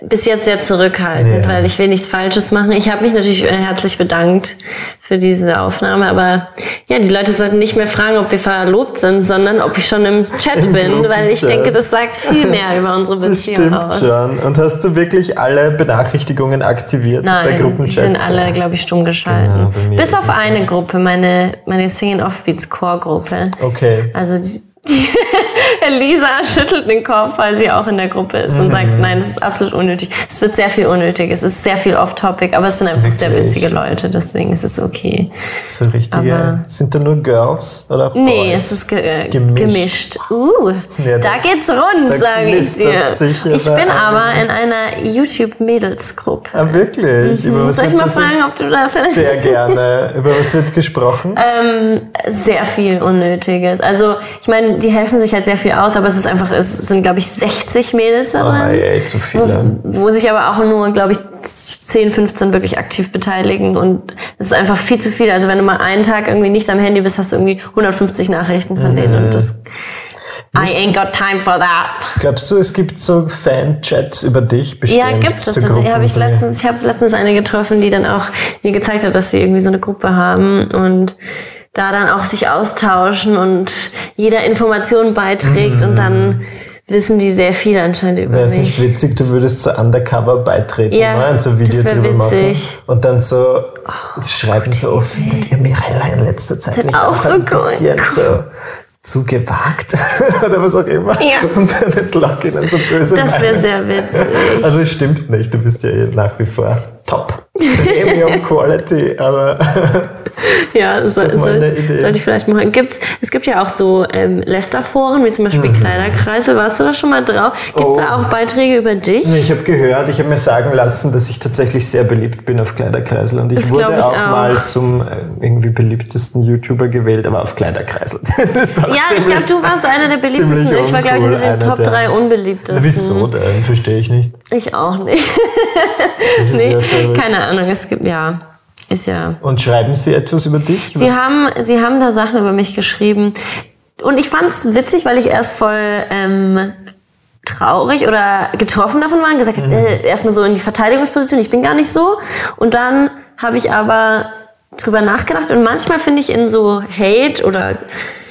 bis 0.02 0.26
jetzt 0.26 0.46
sehr 0.46 0.60
zurückhaltend, 0.60 1.44
ja. 1.44 1.48
weil 1.48 1.66
ich 1.66 1.80
will 1.80 1.88
nichts 1.88 2.08
Falsches 2.08 2.52
machen. 2.52 2.72
Ich 2.72 2.90
habe 2.90 3.04
mich 3.04 3.14
natürlich 3.14 3.44
äh, 3.44 3.48
herzlich 3.48 3.98
bedankt 3.98 4.56
für 5.00 5.18
diese 5.18 5.62
Aufnahme, 5.62 6.10
aber 6.10 6.50
ja, 6.88 7.00
die 7.00 7.08
Leute 7.08 7.32
sollten 7.32 7.58
nicht 7.58 7.78
mehr 7.78 7.88
fragen, 7.88 8.18
ob 8.18 8.30
wir 8.30 8.40
verlobt 8.40 9.00
sind, 9.00 9.24
sondern 9.24 9.62
ob 9.62 9.78
ich 9.78 9.88
schon 9.88 10.06
im 10.06 10.28
Chat 10.40 10.58
Im 10.58 10.74
bin, 10.74 11.08
weil 11.08 11.30
ich 11.30 11.40
denke, 11.40 11.72
das 11.72 11.90
sagt 11.90 12.18
viel 12.18 12.48
mehr 12.48 12.66
über 12.80 12.96
unsere 12.96 13.18
Beziehung 13.18 13.72
das 13.72 13.72
stimmt 13.72 13.84
aus. 13.84 14.00
Schon. 14.00 14.40
Und 14.40 14.58
hast 14.58 14.84
du 14.84 14.96
wirklich 14.96 15.40
alle 15.40 15.72
Benachrichtigungen 15.72 16.62
aktiviert 16.62 17.24
Nein, 17.24 17.46
bei 17.46 17.54
Gruppenchats? 17.54 17.96
Die 17.96 18.28
sind 18.28 18.40
alle, 18.40 18.52
glaube 18.52 18.76
ich, 18.76 18.82
stumm 18.82 19.06
geschalten. 19.06 19.72
Genau, 19.74 19.96
Bis 19.96 20.14
auf 20.14 20.30
eine 20.30 20.66
Gruppe, 20.66 21.00
meine, 21.00 21.54
meine 21.66 21.90
Singing 21.90 22.22
Offbeats 22.22 22.70
Core 22.70 23.00
Gruppe. 23.00 23.52
Okay. 23.62 24.12
Also 24.14 24.38
die, 24.38 24.62
die 24.88 25.08
Elisa 25.88 26.44
schüttelt 26.44 26.90
den 26.90 27.04
Kopf, 27.04 27.38
weil 27.38 27.56
sie 27.56 27.72
auch 27.72 27.88
in 27.88 27.98
der 27.98 28.08
Gruppe 28.08 28.38
ist 28.38 28.58
und 28.58 28.72
sagt, 28.72 28.88
mhm. 28.88 29.02
nein, 29.02 29.20
das 29.20 29.32
ist 29.32 29.44
absolut 29.44 29.74
unnötig. 29.74 30.10
Es 30.30 30.42
wird 30.42 30.56
sehr 30.56 30.70
viel 30.70 30.86
unnötig, 30.88 31.32
es 31.32 31.44
ist 31.44 31.64
sehr 31.64 31.78
viel 31.78 31.96
off-topic, 31.96 32.56
aber 32.56 32.68
es 32.68 32.78
sind 32.78 32.88
einfach 32.88 33.04
Wirklich? 33.04 33.20
sehr 33.20 33.36
witzige 33.36 33.70
Leute, 33.70 34.10
deswegen 34.10 34.52
ist 34.52 34.64
es 34.64 34.80
okay. 34.80 35.32
So 35.68 35.86
richtige, 35.86 36.34
aber 36.34 36.60
sind 36.68 36.94
da 36.94 37.00
nur 37.00 37.16
Girls 37.16 37.86
oder 37.90 38.08
auch 38.08 38.14
Boys? 38.14 38.24
Nee, 38.24 38.54
es 38.54 38.72
ist 38.72 38.88
ge 38.88 39.00
äh, 39.00 39.30
gemischt. 39.30 39.58
gemischt. 39.58 40.18
Uh, 40.30 40.72
ja, 41.04 41.18
da, 41.18 41.30
da, 41.30 41.38
geht's 41.42 41.70
rund, 41.70 42.14
sage 42.20 42.56
ich 42.56 42.76
dir. 42.76 43.08
Ich 43.20 43.64
bin 43.66 43.90
aber 43.90 44.34
in 44.42 44.50
einer 44.50 45.04
YouTube-Mädels-Gruppe. 45.04 46.50
Ah, 46.54 46.72
wirklich? 46.72 47.44
Mhm. 47.44 47.72
Soll 47.72 47.88
ich 47.88 47.94
mal 47.94 48.10
fragen, 48.10 48.44
ob 48.48 48.56
du 48.56 48.70
da 48.70 48.88
vielleicht... 48.90 49.16
Sehr 49.16 49.38
gerne. 49.38 50.14
Über 50.18 50.38
was 50.38 50.54
wird 50.54 50.74
gesprochen? 50.74 51.36
Ähm, 51.48 52.02
sehr 52.28 52.66
viel 52.66 53.02
Unnötiges. 53.02 53.80
Also, 53.80 54.16
ich 54.42 54.48
meine, 54.48 54.80
die 54.80 54.90
helfen 54.90 55.20
sich 55.20 55.34
halt 55.34 55.46
sehr 55.46 55.56
viel 55.56 55.72
aus, 55.78 55.96
aber 55.96 56.08
es 56.08 56.18
ist 56.18 56.28
einfach, 56.28 56.52
es 56.52 56.88
sind, 56.88 57.04
glaube 57.04 57.20
ich, 57.20 57.28
60 57.28 57.94
Mädels 57.94 58.32
dabei. 58.32 58.68
Oh, 58.68 58.72
ey, 58.72 59.06
zu 59.06 59.20
viele. 59.20 59.78
Wo, 59.84 60.02
wo 60.02 60.10
sich 60.12 60.30
aber 60.30 60.52
auch 60.52 60.64
nur, 60.64 60.92
glaube 60.92 61.14
ich, 61.14 61.20
10, 61.42 62.12
15 62.12 62.54
wirklich 62.54 62.78
aktiv 62.78 63.12
beteiligen 63.12 63.78
und 63.78 64.14
es 64.38 64.48
ist 64.48 64.54
einfach 64.54 64.78
viel 64.78 65.00
zu 65.00 65.12
viel. 65.12 65.32
Also 65.32 65.48
wenn 65.48 65.58
du 65.58 65.64
mal 65.64 65.78
einen 65.78 66.04
Tag 66.04 66.28
irgendwie 66.28 66.50
nicht 66.50 66.70
am 66.70 66.80
Handy 66.80 67.02
bist, 67.02 67.18
hast 67.18 67.32
du 67.32 67.38
irgendwie 67.38 67.62
150 67.70 68.30
Nachrichten 68.30 68.76
von 68.76 68.92
mhm. 68.92 68.96
denen 68.98 69.26
und 69.26 69.34
das 69.34 69.56
I 70.56 70.70
ain't 70.76 70.94
got 70.94 71.14
time 71.14 71.40
for 71.40 71.60
that. 71.60 71.90
Glaubst 72.20 72.50
du, 72.50 72.58
es 72.58 72.74
gibt 72.74 73.00
so 73.00 73.28
Fan-Chats 73.28 74.24
über 74.24 74.42
dich 74.42 74.80
bestimmt? 74.80 75.04
Ja, 75.04 75.18
gibt 75.18 75.38
es. 75.38 75.46
So 75.46 75.62
hab 75.62 76.02
ich 76.02 76.16
letztens, 76.16 76.62
ich 76.62 76.68
habe 76.68 76.86
letztens 76.86 77.14
eine 77.14 77.34
getroffen, 77.34 77.82
die 77.82 77.90
dann 77.90 78.06
auch 78.06 78.26
mir 78.64 78.72
gezeigt 78.72 79.04
hat, 79.04 79.14
dass 79.14 79.32
sie 79.32 79.42
irgendwie 79.42 79.62
so 79.62 79.68
eine 79.68 79.80
Gruppe 79.80 80.16
haben 80.16 80.68
und 80.72 81.16
da 81.78 81.92
dann 81.92 82.10
auch 82.10 82.24
sich 82.24 82.50
austauschen 82.50 83.38
und 83.38 83.72
jeder 84.16 84.44
Informationen 84.44 85.14
beiträgt 85.14 85.82
mhm. 85.82 85.90
und 85.90 85.96
dann 85.96 86.42
wissen 86.88 87.20
die 87.20 87.32
sehr 87.32 87.54
viel 87.54 87.78
anscheinend 87.78 88.20
über 88.20 88.36
Wäre 88.36 88.48
es 88.48 88.56
nicht 88.56 88.82
witzig, 88.82 89.16
du 89.16 89.28
würdest 89.30 89.62
so 89.62 89.72
undercover 89.72 90.38
beitreten 90.38 90.96
ja, 90.96 91.18
ne? 91.18 91.32
und 91.32 91.42
so 91.42 91.52
ein 91.52 91.60
Video 91.60 91.84
drüber 91.84 92.30
witzig. 92.30 92.58
machen 92.58 92.84
und 92.88 93.06
dann 93.06 93.20
so 93.20 93.60
oh, 93.86 94.22
schreiben 94.22 94.72
so, 94.72 95.00
findet 95.02 95.52
ihr 95.52 95.58
Mirella 95.58 96.14
in 96.14 96.24
letzter 96.24 96.60
Zeit 96.60 96.84
nicht 96.84 96.98
auch, 96.98 97.18
auch 97.18 97.26
ein 97.26 97.46
bisschen 97.46 98.00
cool. 98.00 98.06
so 98.08 98.44
zu 99.08 99.26
gewagt 99.26 99.94
oder 100.46 100.62
was 100.62 100.76
auch 100.76 100.86
immer. 100.86 101.14
Ja. 101.22 101.48
Und 101.56 101.72
dann 101.72 101.90
nicht 101.90 102.14
Login 102.14 102.68
so 102.68 102.78
böse 102.90 103.16
Das 103.16 103.42
wäre 103.42 103.58
sehr 103.58 103.88
witzig. 103.88 104.28
Also 104.62 104.80
es 104.80 104.92
stimmt 104.92 105.30
nicht, 105.30 105.54
du 105.54 105.58
bist 105.58 105.84
ja 105.84 105.90
eh 105.90 106.08
nach 106.08 106.38
wie 106.38 106.46
vor 106.46 106.78
top. 107.08 107.48
Premium 107.58 108.44
Quality, 108.44 109.18
aber 109.18 109.58
ja, 110.74 111.00
das 111.00 111.16
soll, 111.16 111.38
soll, 111.38 111.60
sollte 111.88 112.18
ich 112.18 112.24
vielleicht 112.24 112.48
machen. 112.48 112.72
Gibt's, 112.72 113.00
es 113.20 113.32
gibt 113.32 113.48
ja 113.48 113.64
auch 113.64 113.70
so 113.72 114.06
ähm, 114.14 114.42
Lästerforen, 114.42 115.26
wie 115.26 115.32
zum 115.32 115.46
Beispiel 115.46 115.72
mhm. 115.72 115.80
Kleiderkreisel. 115.80 116.56
Warst 116.56 116.80
du 116.80 116.84
da 116.84 116.94
schon 116.94 117.10
mal 117.10 117.26
drauf? 117.26 117.54
Gibt 117.76 117.80
es 117.80 117.86
oh. 117.86 117.98
da 118.00 118.16
auch 118.16 118.26
Beiträge 118.26 118.78
über 118.78 118.94
dich? 118.94 119.28
Ich 119.34 119.50
habe 119.50 119.64
gehört, 119.64 120.10
ich 120.10 120.20
habe 120.20 120.30
mir 120.30 120.38
sagen 120.38 120.72
lassen, 120.74 121.12
dass 121.12 121.32
ich 121.32 121.40
tatsächlich 121.40 121.88
sehr 121.88 122.04
beliebt 122.04 122.46
bin 122.46 122.60
auf 122.60 122.76
Kleiderkreisel. 122.76 123.40
Und 123.40 123.52
ich 123.52 123.62
das 123.62 123.70
wurde 123.72 123.88
ich 123.90 124.04
auch, 124.04 124.14
auch, 124.14 124.32
mal 124.32 124.66
zum 124.66 125.02
äh, 125.02 125.06
irgendwie 125.42 125.70
beliebtesten 125.70 126.44
YouTuber 126.44 126.90
gewählt, 126.90 127.26
aber 127.26 127.42
auf 127.42 127.56
Kleiderkreisel. 127.56 128.20
ja, 128.98 129.18
ich 129.18 129.26
glaube, 129.26 129.44
du 129.44 129.62
warst 129.62 129.86
einer 129.86 130.08
der 130.08 130.18
beliebtesten. 130.22 130.76
Ich 130.86 130.92
war, 130.92 131.02
glaube 131.02 131.18
ich, 131.20 131.24
in 131.24 131.32
den 131.32 131.60
Top 131.60 131.84
3 131.84 132.10
unbeliebtesten. 132.10 132.84
Wieso 132.84 133.28
denn? 133.28 133.64
Verstehe 133.64 134.00
ich 134.00 134.10
nicht. 134.10 134.34
Ich 134.52 134.74
auch 134.74 135.04
nicht. 135.04 135.30
nee, 136.54 136.78
keine 137.14 137.46
Ahnung, 137.46 137.70
es 137.70 137.88
gibt, 137.88 138.04
ja, 138.06 138.40
ist 138.90 139.08
ja. 139.08 139.36
Und 139.42 139.62
schreiben 139.62 139.94
Sie 139.94 140.14
etwas 140.14 140.46
über 140.46 140.60
dich? 140.60 140.94
Sie 140.96 141.12
haben, 141.12 141.50
Sie 141.64 141.80
haben 141.80 142.00
da 142.00 142.12
Sachen 142.12 142.40
über 142.40 142.52
mich 142.52 142.76
geschrieben. 142.76 143.34
Und 144.02 144.18
ich 144.18 144.30
fand 144.30 144.46
es 144.46 144.74
witzig, 144.76 145.06
weil 145.06 145.18
ich 145.18 145.28
erst 145.28 145.58
voll 145.58 146.04
ähm, 146.10 146.74
traurig 147.46 148.08
oder 148.08 148.50
getroffen 148.58 149.02
davon 149.02 149.20
war 149.22 149.32
und 149.32 149.40
gesagt 149.40 149.58
habe, 149.58 149.68
mhm. 149.68 149.74
äh, 149.74 150.08
erstmal 150.08 150.34
so 150.34 150.44
in 150.44 150.56
die 150.56 150.62
Verteidigungsposition, 150.62 151.40
ich 151.40 151.50
bin 151.50 151.62
gar 151.62 151.74
nicht 151.74 151.92
so. 151.92 152.18
Und 152.58 152.74
dann 152.74 153.10
habe 153.38 153.58
ich 153.58 153.72
aber 153.72 154.32
drüber 154.78 155.02
nachgedacht 155.02 155.50
und 155.52 155.64
manchmal 155.64 156.00
finde 156.00 156.22
ich 156.22 156.30
in 156.30 156.50
so 156.50 156.82
Hate 156.82 157.46
oder 157.46 157.78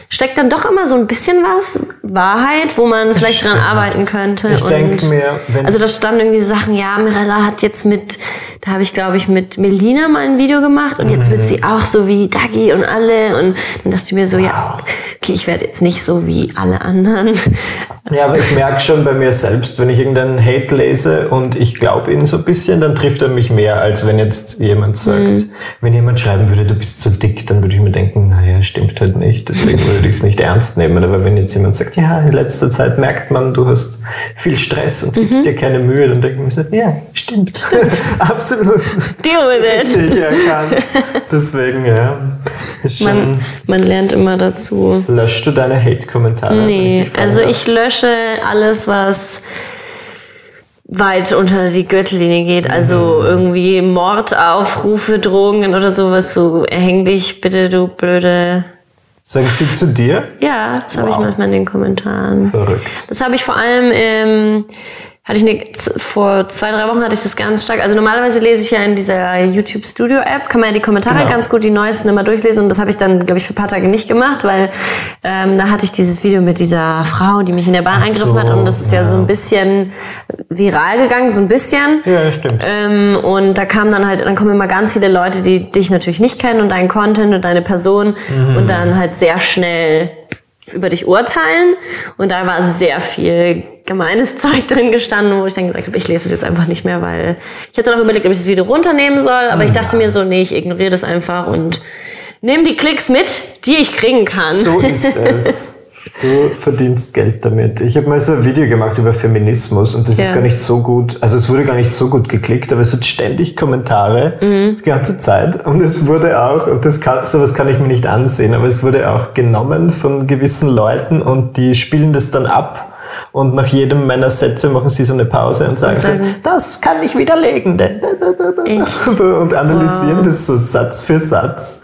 steckt 0.09 0.38
dann 0.38 0.51
doch 0.51 0.64
immer 0.71 0.87
so 0.87 0.95
ein 0.95 1.07
bisschen 1.07 1.37
was 1.42 1.81
Wahrheit, 2.03 2.77
wo 2.77 2.87
man 2.87 3.09
das 3.09 3.19
vielleicht 3.19 3.40
stimmt. 3.40 3.55
dran 3.55 3.62
arbeiten 3.62 4.05
könnte. 4.05 4.49
Ich 4.55 4.62
denke 4.62 5.07
mir, 5.07 5.40
wenn 5.49 5.66
also 5.66 5.79
da 5.79 5.88
standen 5.88 6.21
irgendwie 6.21 6.42
Sachen, 6.42 6.75
ja, 6.75 6.99
Mirella 6.99 7.45
hat 7.45 7.62
jetzt 7.62 7.85
mit, 7.85 8.19
da 8.62 8.73
habe 8.73 8.83
ich 8.83 8.95
glaube 8.95 9.16
ich 9.16 9.29
mit 9.29 9.59
Melina 9.59 10.09
mal 10.09 10.25
ein 10.25 10.38
Video 10.38 10.61
gemacht 10.61 10.99
und 10.99 11.11
jetzt 11.11 11.31
wird 11.31 11.45
sie 11.45 11.59
mhm. 11.59 11.64
auch 11.64 11.81
so 11.81 12.07
wie 12.07 12.29
Dagi 12.29 12.73
und 12.73 12.85
alle 12.85 13.37
und 13.37 13.57
dann 13.83 13.92
dachte 13.92 14.05
ich 14.07 14.12
mir 14.12 14.27
so, 14.27 14.38
wow. 14.38 14.45
ja, 14.45 14.79
okay, 15.16 15.33
ich 15.33 15.47
werde 15.47 15.64
jetzt 15.64 15.83
nicht 15.83 16.05
so 16.05 16.27
wie 16.27 16.53
alle 16.55 16.81
anderen. 16.81 17.38
Ja, 18.12 18.27
aber 18.27 18.38
ich 18.38 18.53
merke 18.55 18.79
schon 18.79 19.05
bei 19.05 19.12
mir 19.12 19.33
selbst, 19.33 19.81
wenn 19.81 19.90
ich 19.90 19.99
irgendeinen 19.99 20.38
Hate 20.38 20.77
lese 20.77 21.29
und 21.29 21.57
ich 21.57 21.75
glaube 21.75 22.12
ihn 22.12 22.25
so 22.25 22.37
ein 22.37 22.45
bisschen, 22.45 22.81
dann 22.81 22.95
trifft 22.95 23.21
er 23.23 23.29
mich 23.29 23.51
mehr, 23.51 23.81
als 23.81 24.07
wenn 24.07 24.19
jetzt 24.19 24.61
jemand 24.61 24.97
sagt, 24.97 25.33
mhm. 25.33 25.51
wenn 25.81 25.92
jemand 25.92 26.21
schreiben 26.21 26.49
würde, 26.49 26.64
du 26.64 26.75
bist 26.75 27.01
zu 27.01 27.11
dick, 27.11 27.47
dann 27.49 27.64
würde 27.64 27.75
ich 27.75 27.81
mir 27.81 27.90
denken, 27.90 28.29
naja, 28.29 28.62
stimmt 28.62 29.01
halt 29.01 29.16
nicht, 29.16 29.49
deswegen 29.49 29.81
würde 29.96 30.09
ich 30.09 30.16
es 30.16 30.22
nicht 30.22 30.38
ernst 30.40 30.76
nehmen. 30.76 31.02
Aber 31.02 31.24
wenn 31.24 31.37
jetzt 31.37 31.54
jemand 31.54 31.74
sagt, 31.74 31.96
ja, 31.96 32.20
in 32.20 32.32
letzter 32.32 32.70
Zeit 32.70 32.98
merkt 32.98 33.30
man, 33.30 33.52
du 33.52 33.66
hast 33.66 33.98
viel 34.37 34.56
Stress 34.56 35.02
und 35.02 35.14
gibst 35.14 35.40
mhm. 35.40 35.42
dir 35.42 35.56
keine 35.56 35.78
Mühe, 35.78 36.09
dann 36.09 36.20
denke 36.20 36.37
ich 36.37 36.44
mir 36.44 36.50
so, 36.50 36.74
ja, 36.74 36.96
stimmt. 37.12 37.61
Absolut. 38.18 38.82
Deal 39.24 39.48
with 39.48 39.64
it. 39.64 40.12
Ich 40.16 40.20
erkannt. 40.20 40.85
Deswegen, 41.32 41.85
ja. 41.85 42.18
Man, 43.00 43.40
man, 43.66 43.82
lernt 43.82 44.12
immer 44.12 44.37
dazu. 44.37 45.04
Löschst 45.09 45.46
du 45.46 45.50
deine 45.50 45.82
Hate-Kommentare? 45.82 46.54
Nee, 46.54 47.06
also 47.18 47.40
ich 47.40 47.66
lösche 47.66 48.09
alles, 48.48 48.87
was 48.87 49.42
weit 50.85 51.32
unter 51.32 51.70
die 51.70 51.87
Gürtellinie 51.87 52.44
geht. 52.44 52.70
Also 52.70 53.20
mhm. 53.20 53.26
irgendwie 53.26 53.82
Mordaufrufe, 53.82 55.18
Drogen 55.18 55.74
oder 55.74 55.90
sowas. 55.90 56.35
So 56.35 56.64
erhäng 56.64 57.04
dich 57.04 57.40
bitte, 57.40 57.68
du 57.68 57.88
blöde. 57.88 58.64
Sagen 59.29 59.49
sie 59.49 59.67
zu 59.73 59.89
dir? 59.89 60.29
Ja, 60.39 60.85
das 60.85 60.95
wow. 60.95 61.03
habe 61.03 61.11
ich 61.11 61.19
manchmal 61.19 61.47
in 61.49 61.53
den 61.53 61.65
Kommentaren. 61.65 62.49
Verrückt. 62.49 62.93
Das 63.09 63.21
habe 63.21 63.35
ich 63.35 63.43
vor 63.43 63.57
allem 63.57 63.91
im 63.91 64.65
hatte 65.27 65.39
ich 65.39 65.45
eine, 65.45 65.65
vor 65.97 66.49
zwei, 66.49 66.71
drei 66.71 66.87
Wochen 66.87 67.03
hatte 67.03 67.15
ich 67.15 67.21
das 67.21 67.35
ganz 67.35 67.65
stark. 67.65 67.81
Also 67.83 67.97
normalerweise 67.97 68.39
lese 68.39 68.62
ich 68.62 68.71
ja 68.71 68.85
in 68.85 68.95
dieser 68.95 69.43
YouTube 69.43 69.85
Studio 69.85 70.19
App, 70.19 70.49
kann 70.49 70.61
man 70.61 70.69
ja 70.71 70.75
die 70.75 70.81
Kommentare 70.81 71.19
genau. 71.19 71.31
ganz 71.31 71.49
gut, 71.49 71.65
die 71.65 71.71
neuesten 71.71 72.09
immer 72.09 72.23
durchlesen. 72.23 72.62
Und 72.62 72.69
das 72.69 72.79
habe 72.79 72.91
ich 72.91 72.97
dann, 72.97 73.27
glaube 73.27 73.39
ich, 73.39 73.45
für 73.45 73.53
ein 73.53 73.57
paar 73.57 73.67
Tage 73.67 73.89
nicht 73.89 74.07
gemacht, 74.07 74.45
weil 74.45 74.71
ähm, 75.25 75.59
da 75.59 75.69
hatte 75.69 75.85
ich 75.85 75.91
dieses 75.91 76.23
Video 76.23 76.41
mit 76.41 76.61
dieser 76.61 77.05
Frau, 77.05 77.43
die 77.43 77.53
mich 77.53 77.67
in 77.67 77.73
der 77.73 77.83
Bahn 77.83 78.03
Ach 78.03 78.07
eingegriffen 78.07 78.35
so, 78.35 78.39
hat. 78.39 78.51
Und 78.51 78.67
das 78.67 78.81
ist 78.81 78.93
ja. 78.93 79.01
ja. 79.01 79.05
so 79.05 79.17
ein 79.17 79.27
bisschen 79.27 79.91
viral 80.49 80.99
gegangen, 80.99 81.29
so 81.31 81.41
ein 81.41 81.49
bisschen. 81.49 82.03
Ja, 82.05 82.31
stimmt. 82.31 82.62
Ähm, 82.65 83.17
und 83.17 83.55
da 83.55 83.65
kamen 83.65 83.91
dann 83.91 84.07
halt, 84.07 84.25
dann 84.25 84.37
kommen 84.37 84.53
immer 84.53 84.69
ganz 84.69 84.93
viele 84.93 85.09
Leute, 85.09 85.43
die 85.43 85.73
dich 85.73 85.91
natürlich 85.91 86.21
nicht 86.21 86.41
kennen 86.41 86.61
und 86.61 86.69
deinen 86.69 86.87
Content 86.87 87.35
und 87.35 87.45
deine 87.45 87.62
Person 87.62 88.15
mhm. 88.29 88.57
und 88.59 88.69
dann 88.69 88.97
halt 88.97 89.17
sehr 89.17 89.41
schnell 89.41 90.09
über 90.72 90.88
dich 90.88 91.07
urteilen. 91.07 91.76
Und 92.16 92.31
da 92.31 92.46
war 92.46 92.64
sehr 92.64 93.00
viel 93.00 93.62
gemeines 93.85 94.37
Zeug 94.38 94.66
drin 94.68 94.92
gestanden, 94.92 95.40
wo 95.40 95.46
ich 95.46 95.55
dann 95.55 95.68
gesagt 95.68 95.87
habe, 95.87 95.96
ich 95.96 96.09
lese 96.09 96.26
es 96.26 96.33
jetzt 96.33 96.44
einfach 96.44 96.66
nicht 96.66 96.85
mehr, 96.85 97.02
weil 97.02 97.37
ich 97.72 97.79
hatte 97.79 97.90
noch 97.90 98.00
überlegt, 98.00 98.26
ob 98.26 98.33
ich 98.33 98.38
das 98.38 98.46
Video 98.46 98.64
runternehmen 98.64 99.22
soll, 99.22 99.50
aber 99.50 99.64
ich 99.64 99.72
dachte 99.72 99.96
mir 99.96 100.11
so, 100.11 100.24
nee, 100.24 100.42
ich 100.42 100.55
ignoriere 100.55 100.90
das 100.90 101.05
einfach 101.05 101.46
und 101.46 101.81
nehme 102.40 102.64
die 102.64 102.76
Klicks 102.76 103.09
mit, 103.09 103.26
die 103.64 103.76
ich 103.76 103.92
kriegen 103.92 104.24
kann. 104.24 104.52
So 104.52 104.79
ist 104.81 105.05
es. 105.16 105.76
Du 106.21 106.55
verdienst 106.59 107.14
Geld 107.14 107.45
damit. 107.45 107.81
Ich 107.81 107.97
habe 107.97 108.09
mal 108.09 108.21
so 108.21 108.33
ein 108.33 108.45
Video 108.45 108.69
gemacht 108.69 108.97
über 108.99 109.12
Feminismus 109.12 109.95
und 109.95 110.09
das 110.09 110.19
ja. 110.19 110.25
ist 110.25 110.35
gar 110.35 110.40
nicht 110.40 110.59
so 110.59 110.81
gut, 110.81 111.19
also 111.21 111.37
es 111.37 111.49
wurde 111.49 111.64
gar 111.64 111.75
nicht 111.75 111.92
so 111.92 112.09
gut 112.09 112.29
geklickt, 112.29 112.73
aber 112.73 112.83
es 112.83 112.92
hat 112.92 113.05
ständig 113.05 113.57
Kommentare 113.57 114.35
mhm. 114.40 114.77
die 114.77 114.83
ganze 114.83 115.19
Zeit 115.19 115.66
und 115.66 115.83
es 115.83 116.07
wurde 116.07 116.40
auch, 116.40 116.66
und 116.66 116.85
das 116.85 117.01
kann, 117.01 117.27
sowas 117.27 117.55
kann 117.55 117.69
ich 117.69 117.79
mir 117.79 117.88
nicht 117.88 118.07
ansehen, 118.07 118.55
aber 118.55 118.66
es 118.66 118.83
wurde 118.83 119.11
auch 119.11 119.35
genommen 119.35 119.90
von 119.90 120.27
gewissen 120.27 120.69
Leuten 120.69 121.23
und 121.23 121.57
die 121.57 121.75
spielen 121.75 122.12
das 122.12 122.31
dann 122.31 122.47
ab 122.47 122.92
und 123.33 123.55
nach 123.55 123.66
jedem 123.66 124.07
meiner 124.07 124.31
Sätze 124.31 124.69
machen 124.71 124.88
sie 124.88 125.05
so 125.05 125.12
eine 125.12 125.25
Pause 125.25 125.69
und 125.69 125.79
sagen, 125.79 125.97
und 125.97 126.01
sagen 126.01 126.19
so, 126.25 126.35
das 126.42 126.81
kann 126.81 127.03
ich 127.03 127.16
widerlegen. 127.16 127.73
und 129.19 129.55
analysieren 129.55 130.19
wow. 130.19 130.27
das 130.27 130.47
so 130.47 130.57
Satz 130.57 131.01
für 131.01 131.21
Satz. 131.21 131.81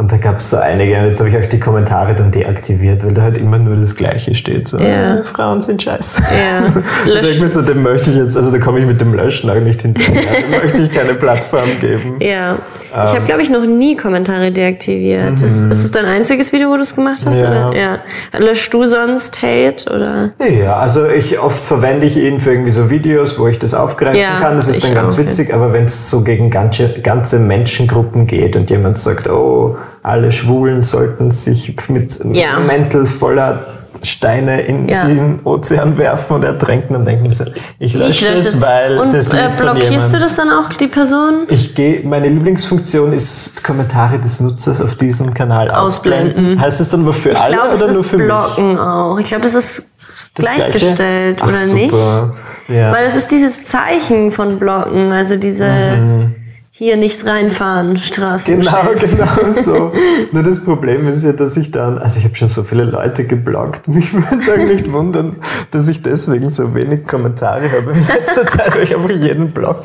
Und 0.00 0.10
da 0.10 0.16
gab 0.16 0.38
es 0.38 0.48
so 0.48 0.56
einige, 0.56 0.96
und 0.96 1.08
jetzt 1.08 1.20
habe 1.20 1.28
ich 1.28 1.36
auch 1.36 1.44
die 1.44 1.60
Kommentare 1.60 2.14
dann 2.14 2.30
deaktiviert, 2.30 3.04
weil 3.04 3.12
da 3.12 3.20
halt 3.20 3.36
immer 3.36 3.58
nur 3.58 3.76
das 3.76 3.94
Gleiche 3.94 4.34
steht. 4.34 4.66
So, 4.66 4.78
ja. 4.78 5.22
Frauen 5.24 5.60
sind 5.60 5.82
scheiße. 5.82 6.22
Ja. 6.22 6.72
da 7.20 7.28
ich 7.28 7.38
mir 7.38 7.50
so, 7.50 7.60
dem 7.60 7.82
möchte 7.82 8.08
ich 8.08 8.16
jetzt, 8.16 8.34
also 8.34 8.50
da 8.50 8.58
komme 8.58 8.78
ich 8.78 8.86
mit 8.86 8.98
dem 8.98 9.12
Löschen 9.12 9.50
auch 9.50 9.60
nicht 9.60 9.82
hinterher. 9.82 10.40
dem 10.40 10.50
möchte 10.62 10.82
ich 10.84 10.90
keine 10.90 11.12
Plattform 11.16 11.78
geben. 11.80 12.16
Ja. 12.18 12.56
Ich 12.82 12.96
ähm. 12.96 12.98
habe, 12.98 13.26
glaube 13.26 13.42
ich, 13.42 13.50
noch 13.50 13.66
nie 13.66 13.94
Kommentare 13.94 14.50
deaktiviert. 14.50 15.32
Mhm. 15.32 15.40
Das, 15.42 15.52
ist 15.52 15.84
das 15.84 15.90
dein 15.90 16.06
einziges 16.06 16.50
Video, 16.50 16.70
wo 16.70 16.76
du 16.76 16.80
es 16.80 16.94
gemacht 16.94 17.20
hast? 17.26 17.36
Ja. 17.36 17.68
Oder? 17.68 17.78
ja. 17.78 17.98
Löschst 18.38 18.72
du 18.72 18.86
sonst 18.86 19.42
Hate? 19.42 19.84
Oder? 19.94 20.30
Ja, 20.50 20.76
also 20.76 21.06
ich 21.08 21.38
oft 21.38 21.62
verwende 21.62 22.06
ich 22.06 22.16
ihn 22.16 22.40
für 22.40 22.52
irgendwie 22.52 22.70
so 22.70 22.88
Videos, 22.88 23.38
wo 23.38 23.48
ich 23.48 23.58
das 23.58 23.74
aufgreifen 23.74 24.18
ja, 24.18 24.40
kann. 24.40 24.56
Das 24.56 24.66
ist 24.66 24.82
dann 24.82 24.94
ganz 24.94 25.18
witzig, 25.18 25.52
aber 25.52 25.74
wenn 25.74 25.84
es 25.84 26.08
so 26.08 26.24
gegen 26.24 26.48
ganze, 26.48 26.88
ganze 27.02 27.38
Menschengruppen 27.38 28.26
geht 28.26 28.56
und 28.56 28.70
jemand 28.70 28.96
sagt, 28.96 29.28
oh, 29.28 29.76
alle 30.02 30.32
Schwulen 30.32 30.82
sollten 30.82 31.30
sich 31.30 31.76
mit 31.88 32.20
ja. 32.32 32.58
Mäntel 32.58 33.06
voller 33.06 33.80
Steine 34.02 34.62
in 34.62 34.88
ja. 34.88 35.04
den 35.04 35.40
Ozean 35.44 35.98
werfen 35.98 36.36
und 36.36 36.44
ertränken, 36.44 36.94
dann 36.94 37.04
denken 37.04 37.30
ich 37.78 37.94
lösche 37.94 38.28
ich 38.28 38.44
das, 38.44 38.60
weil 38.60 38.98
und, 38.98 39.12
das 39.12 39.32
äh, 39.32 39.42
liest 39.42 39.60
äh, 39.60 39.62
blockierst 39.62 40.14
du 40.14 40.18
das 40.18 40.36
dann 40.36 40.48
auch, 40.50 40.72
die 40.72 40.86
Person? 40.86 41.42
Ich 41.48 41.74
gehe, 41.74 42.02
meine 42.04 42.28
Lieblingsfunktion 42.28 43.12
ist 43.12 43.62
Kommentare 43.62 44.18
des 44.18 44.40
Nutzers 44.40 44.80
auf 44.80 44.94
diesem 44.94 45.34
Kanal 45.34 45.70
ausblenden. 45.70 46.30
ausblenden. 46.30 46.60
Heißt 46.60 46.80
das 46.80 46.88
dann 46.88 47.04
nur 47.04 47.12
für 47.12 47.30
ich 47.30 47.40
alle 47.40 47.56
glaub, 47.56 47.74
oder 47.74 47.92
nur 47.92 48.04
für 48.04 48.16
blocken 48.16 48.68
mich? 48.72 48.78
auch. 48.78 49.18
Ich 49.18 49.28
glaube, 49.28 49.42
das 49.42 49.54
ist 49.54 49.82
das 50.34 50.46
gleichgestellt, 50.46 51.38
Ach, 51.42 51.48
oder 51.48 51.56
super. 51.56 52.32
nicht? 52.68 52.78
Ja. 52.78 52.92
Weil 52.92 53.06
es 53.06 53.16
ist 53.16 53.30
dieses 53.30 53.66
Zeichen 53.66 54.32
von 54.32 54.58
Blocken, 54.58 55.12
also 55.12 55.36
diese... 55.36 55.66
Mhm 55.66 56.39
hier 56.80 56.96
nicht 56.96 57.26
reinfahren, 57.26 57.98
Straßen. 57.98 58.58
Genau, 58.58 58.80
genau 58.98 59.52
so. 59.52 59.92
Nur 60.32 60.42
das 60.42 60.64
Problem 60.64 61.06
ist 61.12 61.24
ja, 61.24 61.32
dass 61.32 61.58
ich 61.58 61.70
dann, 61.70 61.98
also 61.98 62.18
ich 62.18 62.24
habe 62.24 62.34
schon 62.34 62.48
so 62.48 62.62
viele 62.62 62.84
Leute 62.84 63.26
geblockt. 63.26 63.86
Mich 63.88 64.14
würde 64.14 64.38
es 64.40 64.48
auch 64.48 64.56
nicht 64.56 64.90
wundern, 64.90 65.36
dass 65.72 65.88
ich 65.88 66.00
deswegen 66.00 66.48
so 66.48 66.74
wenig 66.74 67.06
Kommentare 67.06 67.70
habe 67.70 67.92
in 67.92 68.06
letzter 68.06 68.46
Zeit, 68.46 68.74
weil 68.74 68.84
ich 68.84 68.96
einfach 68.96 69.10
jeden 69.10 69.50
Block. 69.50 69.82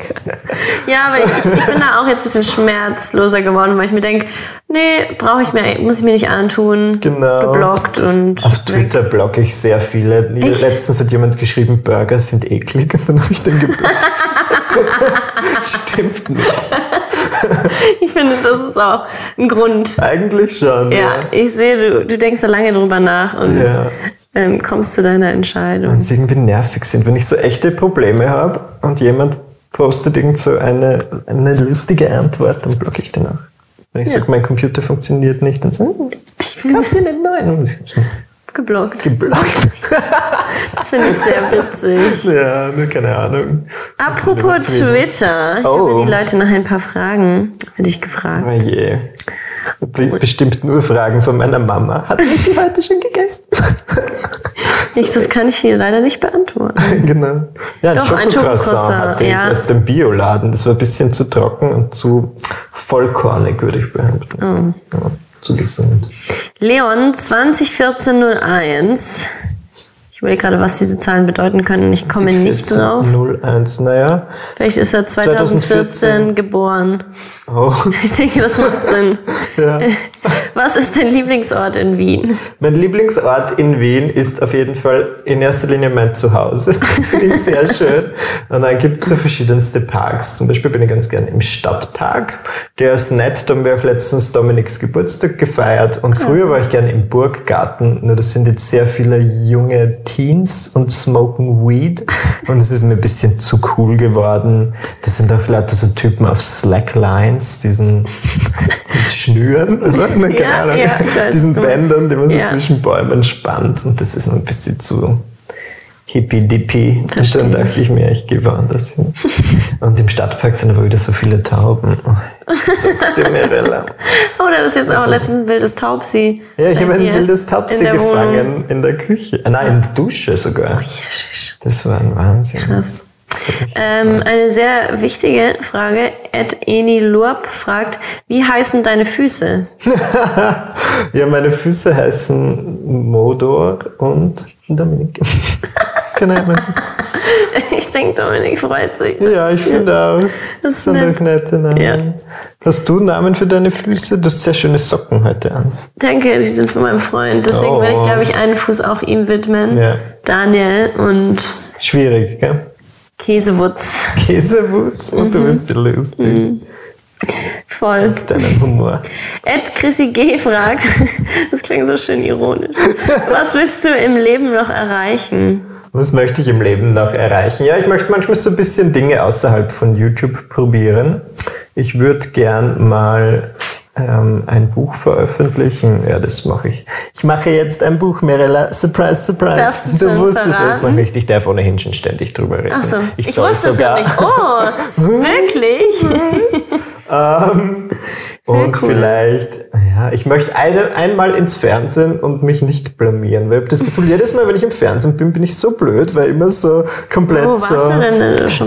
Ja, 0.86 1.08
aber 1.08 1.18
ich, 1.18 1.30
ich, 1.58 1.66
bin 1.66 1.78
da 1.78 2.00
auch 2.00 2.08
jetzt 2.08 2.20
ein 2.20 2.22
bisschen 2.22 2.44
schmerzloser 2.44 3.42
geworden, 3.42 3.76
weil 3.76 3.84
ich 3.84 3.92
mir 3.92 4.00
denke, 4.00 4.24
nee, 4.68 5.14
brauche 5.18 5.42
ich 5.42 5.52
mir, 5.52 5.78
muss 5.78 5.98
ich 5.98 6.04
mir 6.04 6.12
nicht 6.12 6.30
antun. 6.30 6.98
Genau. 7.02 7.52
Geblockt 7.52 7.98
und. 7.98 8.42
Auf 8.42 8.60
Twitter 8.60 9.02
blocke 9.02 9.42
ich 9.42 9.54
sehr 9.54 9.80
viele. 9.80 10.34
Echt? 10.34 10.62
Letztens 10.62 10.98
hat 10.98 11.12
jemand 11.12 11.36
geschrieben, 11.36 11.82
Burger 11.82 12.18
sind 12.18 12.50
eklig 12.50 12.94
und 12.94 13.06
dann 13.06 13.22
habe 13.22 13.32
ich 13.32 13.42
den 13.42 13.60
geblockt. 13.60 13.84
Stimmt 15.92 16.30
nicht. 16.30 16.74
ich 18.00 18.10
finde, 18.10 18.34
das 18.42 18.70
ist 18.70 18.78
auch 18.78 19.04
ein 19.36 19.48
Grund. 19.48 19.96
Eigentlich 19.98 20.58
schon. 20.58 20.92
Ja, 20.92 20.98
ja. 20.98 21.14
ich 21.32 21.54
sehe, 21.54 21.76
du, 21.76 22.06
du 22.06 22.18
denkst 22.18 22.40
da 22.40 22.46
lange 22.46 22.72
drüber 22.72 23.00
nach 23.00 23.40
und 23.40 23.60
ja. 23.60 23.90
ähm, 24.34 24.62
kommst 24.62 24.94
zu 24.94 25.02
deiner 25.02 25.30
Entscheidung. 25.30 25.92
Wenn 25.92 26.00
es 26.00 26.10
irgendwie 26.10 26.36
nervig 26.36 26.84
sind, 26.84 27.06
wenn 27.06 27.16
ich 27.16 27.26
so 27.26 27.36
echte 27.36 27.70
Probleme 27.70 28.28
habe 28.28 28.60
und 28.82 29.00
jemand 29.00 29.38
postet 29.72 30.16
irgend 30.16 30.38
so 30.38 30.56
eine, 30.56 30.98
eine 31.26 31.54
lustige 31.54 32.10
Antwort, 32.10 32.64
dann 32.64 32.78
blocke 32.78 33.02
ich 33.02 33.12
den 33.12 33.26
auch. 33.26 33.32
Wenn 33.92 34.02
ich 34.02 34.12
ja. 34.12 34.20
sage, 34.20 34.30
mein 34.30 34.42
Computer 34.42 34.82
funktioniert 34.82 35.42
nicht, 35.42 35.64
dann 35.64 35.72
sage 35.72 35.94
ich, 36.10 36.64
ich 36.64 36.72
kauf 36.72 36.88
dir 36.90 36.98
einen 36.98 37.22
neuen. 37.22 37.70
Geblockt. 38.56 39.02
Geblockt. 39.02 39.68
das 40.74 40.88
finde 40.88 41.08
ich 41.10 41.18
sehr 41.18 41.42
witzig. 41.52 42.24
Ja, 42.24 42.68
nur 42.68 42.86
keine 42.86 43.14
Ahnung. 43.14 43.66
Apropos 43.98 44.64
Twitter. 44.64 45.58
Ich 45.58 45.66
oh. 45.66 45.90
habe 45.90 46.06
die 46.06 46.10
Leute 46.10 46.38
nach 46.38 46.48
ein 46.48 46.64
paar 46.64 46.80
Fragen 46.80 47.52
für 47.74 47.82
dich 47.82 48.00
gefragt. 48.00 48.46
Oh 48.48 48.50
je. 48.50 48.96
Bestimmt 50.18 50.64
nur 50.64 50.80
Fragen 50.80 51.20
von 51.20 51.36
meiner 51.36 51.58
Mama. 51.58 52.08
Hat 52.08 52.18
mich 52.18 52.46
die 52.46 52.58
heute 52.58 52.82
schon 52.82 52.98
gegessen? 52.98 53.44
Nichts, 54.94 55.12
das 55.12 55.28
kann 55.28 55.48
ich 55.48 55.56
hier 55.56 55.76
leider 55.76 56.00
nicht 56.00 56.18
beantworten. 56.20 56.82
genau. 57.04 57.42
Ja, 57.82 57.90
ein 57.90 57.98
Doch, 57.98 58.06
Schokocroissant 58.06 58.96
hatte 58.96 59.24
ich 59.24 59.30
ja. 59.32 59.50
aus 59.50 59.66
dem 59.66 59.84
Bioladen. 59.84 60.50
Das 60.50 60.64
war 60.64 60.72
ein 60.72 60.78
bisschen 60.78 61.12
zu 61.12 61.28
trocken 61.28 61.74
und 61.74 61.94
zu 61.94 62.34
vollkornig, 62.72 63.60
würde 63.60 63.80
ich 63.80 63.92
behaupten. 63.92 64.74
Oh. 64.94 64.96
Ja 64.96 65.10
zu 65.46 65.56
gesund. 65.56 66.08
Leon 66.58 67.14
2014-01. 67.14 69.24
Ich 70.12 70.18
überlege 70.20 70.42
gerade, 70.42 70.60
was 70.60 70.78
diese 70.78 70.98
Zahlen 70.98 71.26
bedeuten 71.26 71.62
können. 71.62 71.92
Ich 71.92 72.08
komme 72.08 72.32
nicht 72.32 72.70
drauf. 72.70 73.04
01, 73.42 73.80
naja. 73.80 74.28
Vielleicht 74.56 74.78
ist 74.78 74.94
er 74.94 75.06
2014, 75.06 75.92
2014 75.92 76.34
geboren. 76.34 77.04
Oh. 77.46 77.72
Ich 78.02 78.12
denke, 78.12 78.40
das 78.40 78.58
macht 78.58 78.86
Sinn. 78.88 79.18
Ja. 79.56 79.80
Was 80.54 80.76
ist 80.76 80.96
dein 80.96 81.08
Lieblingsort 81.08 81.76
in 81.76 81.98
Wien? 81.98 82.38
Mein 82.60 82.74
Lieblingsort 82.74 83.58
in 83.58 83.80
Wien 83.80 84.10
ist 84.10 84.42
auf 84.42 84.54
jeden 84.54 84.74
Fall 84.74 85.16
in 85.24 85.40
erster 85.42 85.68
Linie 85.68 85.90
mein 85.90 86.14
Zuhause. 86.14 86.78
Das 86.78 87.04
finde 87.04 87.26
ich 87.26 87.42
sehr 87.42 87.72
schön. 87.72 88.10
Und 88.48 88.62
dann 88.62 88.78
gibt 88.78 89.00
es 89.00 89.08
so 89.08 89.16
verschiedenste 89.16 89.80
Parks. 89.80 90.36
Zum 90.36 90.48
Beispiel 90.48 90.70
bin 90.70 90.82
ich 90.82 90.88
ganz 90.88 91.08
gern 91.08 91.26
im 91.28 91.40
Stadtpark. 91.40 92.38
Der 92.78 92.94
ist 92.94 93.12
nett, 93.12 93.48
da 93.48 93.54
haben 93.54 93.64
wir 93.64 93.76
auch 93.76 93.82
letztens 93.82 94.32
Dominiks 94.32 94.78
Geburtstag 94.78 95.38
gefeiert. 95.38 96.02
Und 96.02 96.16
früher 96.18 96.48
war 96.48 96.60
ich 96.60 96.68
gern 96.68 96.86
im 96.86 97.08
Burggarten. 97.08 98.00
Nur 98.02 98.16
das 98.16 98.32
sind 98.32 98.46
jetzt 98.46 98.68
sehr 98.68 98.86
viele 98.86 99.18
junge 99.18 100.02
Teens 100.04 100.68
und 100.68 100.90
smoken 100.90 101.66
Weed. 101.66 102.04
Und 102.46 102.60
es 102.60 102.70
ist 102.70 102.82
mir 102.82 102.94
ein 102.94 103.00
bisschen 103.00 103.38
zu 103.38 103.58
cool 103.76 103.96
geworden. 103.96 104.74
Das 105.02 105.18
sind 105.18 105.32
auch 105.32 105.46
lauter 105.48 105.74
so 105.74 105.88
Typen 105.88 106.26
auf 106.26 106.40
Slacklines, 107.40 107.58
diesen 107.60 108.06
Schnüren, 109.06 109.82
oder? 109.82 110.08
Keine 110.08 110.40
ja, 110.40 110.62
Ahnung. 110.62 110.76
Ja, 110.76 111.30
diesen 111.30 111.52
Bändern, 111.54 112.08
die 112.08 112.16
man 112.16 112.30
so 112.30 112.36
ja. 112.36 112.46
zwischen 112.46 112.80
Bäumen 112.80 113.22
spannt. 113.22 113.84
Und 113.84 114.00
das 114.00 114.14
ist 114.14 114.26
mir 114.26 114.34
ein 114.34 114.44
bisschen 114.44 114.78
zu 114.80 115.20
hippie-dippy. 116.06 117.04
Und 117.16 117.34
dann 117.34 117.50
dachte 117.50 117.80
ich 117.80 117.90
mir, 117.90 118.10
ich 118.10 118.26
gehe 118.26 118.44
woanders 118.44 118.90
hin. 118.90 119.12
Und 119.80 119.98
im 119.98 120.08
Stadtpark 120.08 120.54
sind 120.56 120.70
aber 120.70 120.84
wieder 120.84 120.98
so 120.98 121.12
viele 121.12 121.42
Tauben. 121.42 121.98
Mirella. 123.32 123.86
Oh, 124.38 124.44
da 124.54 124.64
ist 124.64 124.76
jetzt 124.76 124.90
also, 124.90 125.04
auch 125.04 125.08
letztens 125.08 125.40
ein 125.40 125.48
wildes 125.48 125.74
Taubsi. 125.74 126.42
Ja, 126.58 126.70
ich 126.70 126.80
habe 126.80 126.92
ein 126.92 127.00
wildes 127.00 127.46
Taubsi 127.46 127.84
gefangen 127.84 128.36
Wohnung. 128.36 128.64
in 128.68 128.82
der 128.82 128.96
Küche. 128.96 129.44
Äh, 129.44 129.50
nein, 129.50 129.66
in 129.66 129.80
der 129.80 129.90
Dusche 129.92 130.36
sogar. 130.36 130.82
Oh, 130.84 130.88
das 131.60 131.86
war 131.86 132.00
ein 132.00 132.14
Wahnsinn. 132.14 132.60
Krass. 132.60 133.05
Ähm, 133.74 134.22
eine 134.24 134.50
sehr 134.50 135.00
wichtige 135.00 135.56
Frage. 135.60 136.12
Ed 136.32 136.56
Eni 136.66 137.00
Lurp 137.00 137.46
fragt, 137.46 137.98
wie 138.28 138.44
heißen 138.44 138.82
deine 138.82 139.04
Füße? 139.04 139.66
ja, 141.12 141.26
meine 141.26 141.52
Füße 141.52 141.94
heißen 141.94 143.10
Modor 143.10 143.78
und 143.98 144.44
Dominik. 144.68 145.20
Keine 146.16 146.40
Ahnung. 146.40 146.56
Ich 147.76 147.90
denke, 147.90 148.22
Dominik 148.22 148.58
freut 148.58 148.96
sich. 148.96 149.20
Ja, 149.20 149.50
ich 149.50 149.60
finde 149.60 149.94
auch. 149.94 150.22
Das 150.62 150.84
sind 150.84 151.00
doch 151.00 151.20
nette 151.20 151.58
Namen. 151.58 151.76
Ja. 151.76 151.98
Hast 152.64 152.88
du 152.88 153.00
Namen 153.00 153.34
für 153.34 153.46
deine 153.46 153.70
Füße? 153.70 154.18
Du 154.18 154.26
hast 154.26 154.42
sehr 154.42 154.54
schöne 154.54 154.78
Socken 154.78 155.22
heute 155.24 155.52
an. 155.52 155.72
Danke, 155.96 156.38
die 156.38 156.44
sind 156.44 156.70
von 156.70 156.82
meinem 156.82 157.00
Freund. 157.00 157.44
Deswegen 157.46 157.72
oh. 157.72 157.80
werde 157.82 157.96
ich, 157.96 158.02
glaube 158.02 158.22
ich, 158.22 158.34
einen 158.34 158.56
Fuß 158.56 158.80
auch 158.80 159.02
ihm 159.02 159.28
widmen. 159.28 159.76
Ja. 159.76 159.96
Daniel 160.24 160.90
und. 160.96 161.36
Schwierig, 161.78 162.40
gell? 162.40 162.66
Käsewutz. 163.18 164.04
Käsewutz? 164.26 165.12
Und 165.12 165.28
mhm. 165.28 165.32
du 165.32 165.44
bist 165.44 165.66
so 165.66 165.80
lustig. 165.80 166.38
Mhm. 166.38 166.62
Voll. 167.68 168.14
Deinen 168.26 168.60
Humor. 168.60 169.02
Ed 169.44 169.74
Chrissy 169.74 170.08
G. 170.08 170.38
fragt, 170.38 170.84
das 171.50 171.62
klingt 171.62 171.86
so 171.86 171.96
schön 171.96 172.22
ironisch. 172.22 172.76
Was 173.30 173.54
willst 173.54 173.84
du 173.84 173.88
im 173.94 174.16
Leben 174.16 174.52
noch 174.52 174.68
erreichen? 174.68 175.64
Was 175.92 176.12
möchte 176.12 176.42
ich 176.42 176.48
im 176.48 176.60
Leben 176.60 176.92
noch 176.92 177.12
erreichen? 177.12 177.64
Ja, 177.64 177.78
ich 177.78 177.86
möchte 177.86 178.10
manchmal 178.10 178.36
so 178.36 178.50
ein 178.50 178.56
bisschen 178.56 178.92
Dinge 178.92 179.22
außerhalb 179.22 179.72
von 179.72 179.96
YouTube 179.96 180.48
probieren. 180.48 181.22
Ich 181.74 181.98
würde 181.98 182.28
gern 182.28 182.86
mal 182.86 183.54
ähm, 183.96 184.42
ein 184.46 184.70
Buch 184.70 184.94
veröffentlichen. 184.94 186.06
Ja, 186.06 186.18
das 186.18 186.44
mache 186.44 186.68
ich. 186.68 186.84
Ich 187.14 187.24
mache 187.24 187.50
jetzt 187.50 187.82
ein 187.82 187.98
Buch, 187.98 188.20
Mirella. 188.22 188.72
Surprise, 188.72 189.22
surprise. 189.22 189.98
Du 189.98 190.18
wusstest 190.18 190.60
es 190.70 190.82
noch 190.82 190.92
nicht. 190.92 191.16
Ich 191.16 191.26
darf 191.26 191.46
ohnehin 191.46 191.78
schon 191.78 191.94
ständig 191.94 192.34
drüber 192.34 192.58
reden. 192.58 192.74
Ach 192.74 192.84
so. 192.84 192.96
Ich, 193.16 193.28
ich 193.28 193.34
soll 193.34 193.54
sogar. 193.54 193.98
Nicht. 193.98 194.10
Oh, 194.20 194.62
wirklich? 194.96 196.02
ähm, 197.10 197.85
und 198.46 198.80
cool. 198.80 198.90
vielleicht, 198.90 199.58
ja, 199.96 200.12
ich 200.12 200.24
möchte 200.24 200.54
eine, 200.54 200.94
einmal 200.94 201.34
ins 201.34 201.56
Fernsehen 201.56 202.20
und 202.20 202.44
mich 202.44 202.62
nicht 202.62 202.96
blamieren, 202.96 203.50
weil 203.50 203.54
ich 203.54 203.60
habe 203.62 203.68
das 203.70 203.84
Gefühl, 203.84 204.04
jedes 204.08 204.34
Mal, 204.34 204.46
wenn 204.46 204.54
ich 204.54 204.62
im 204.62 204.70
Fernsehen 204.70 205.16
bin, 205.16 205.32
bin 205.32 205.42
ich 205.42 205.56
so 205.56 205.72
blöd, 205.72 206.14
weil 206.14 206.28
immer 206.28 206.52
so 206.52 206.84
komplett 207.12 207.46
Wo 207.46 207.56
so. 207.56 207.74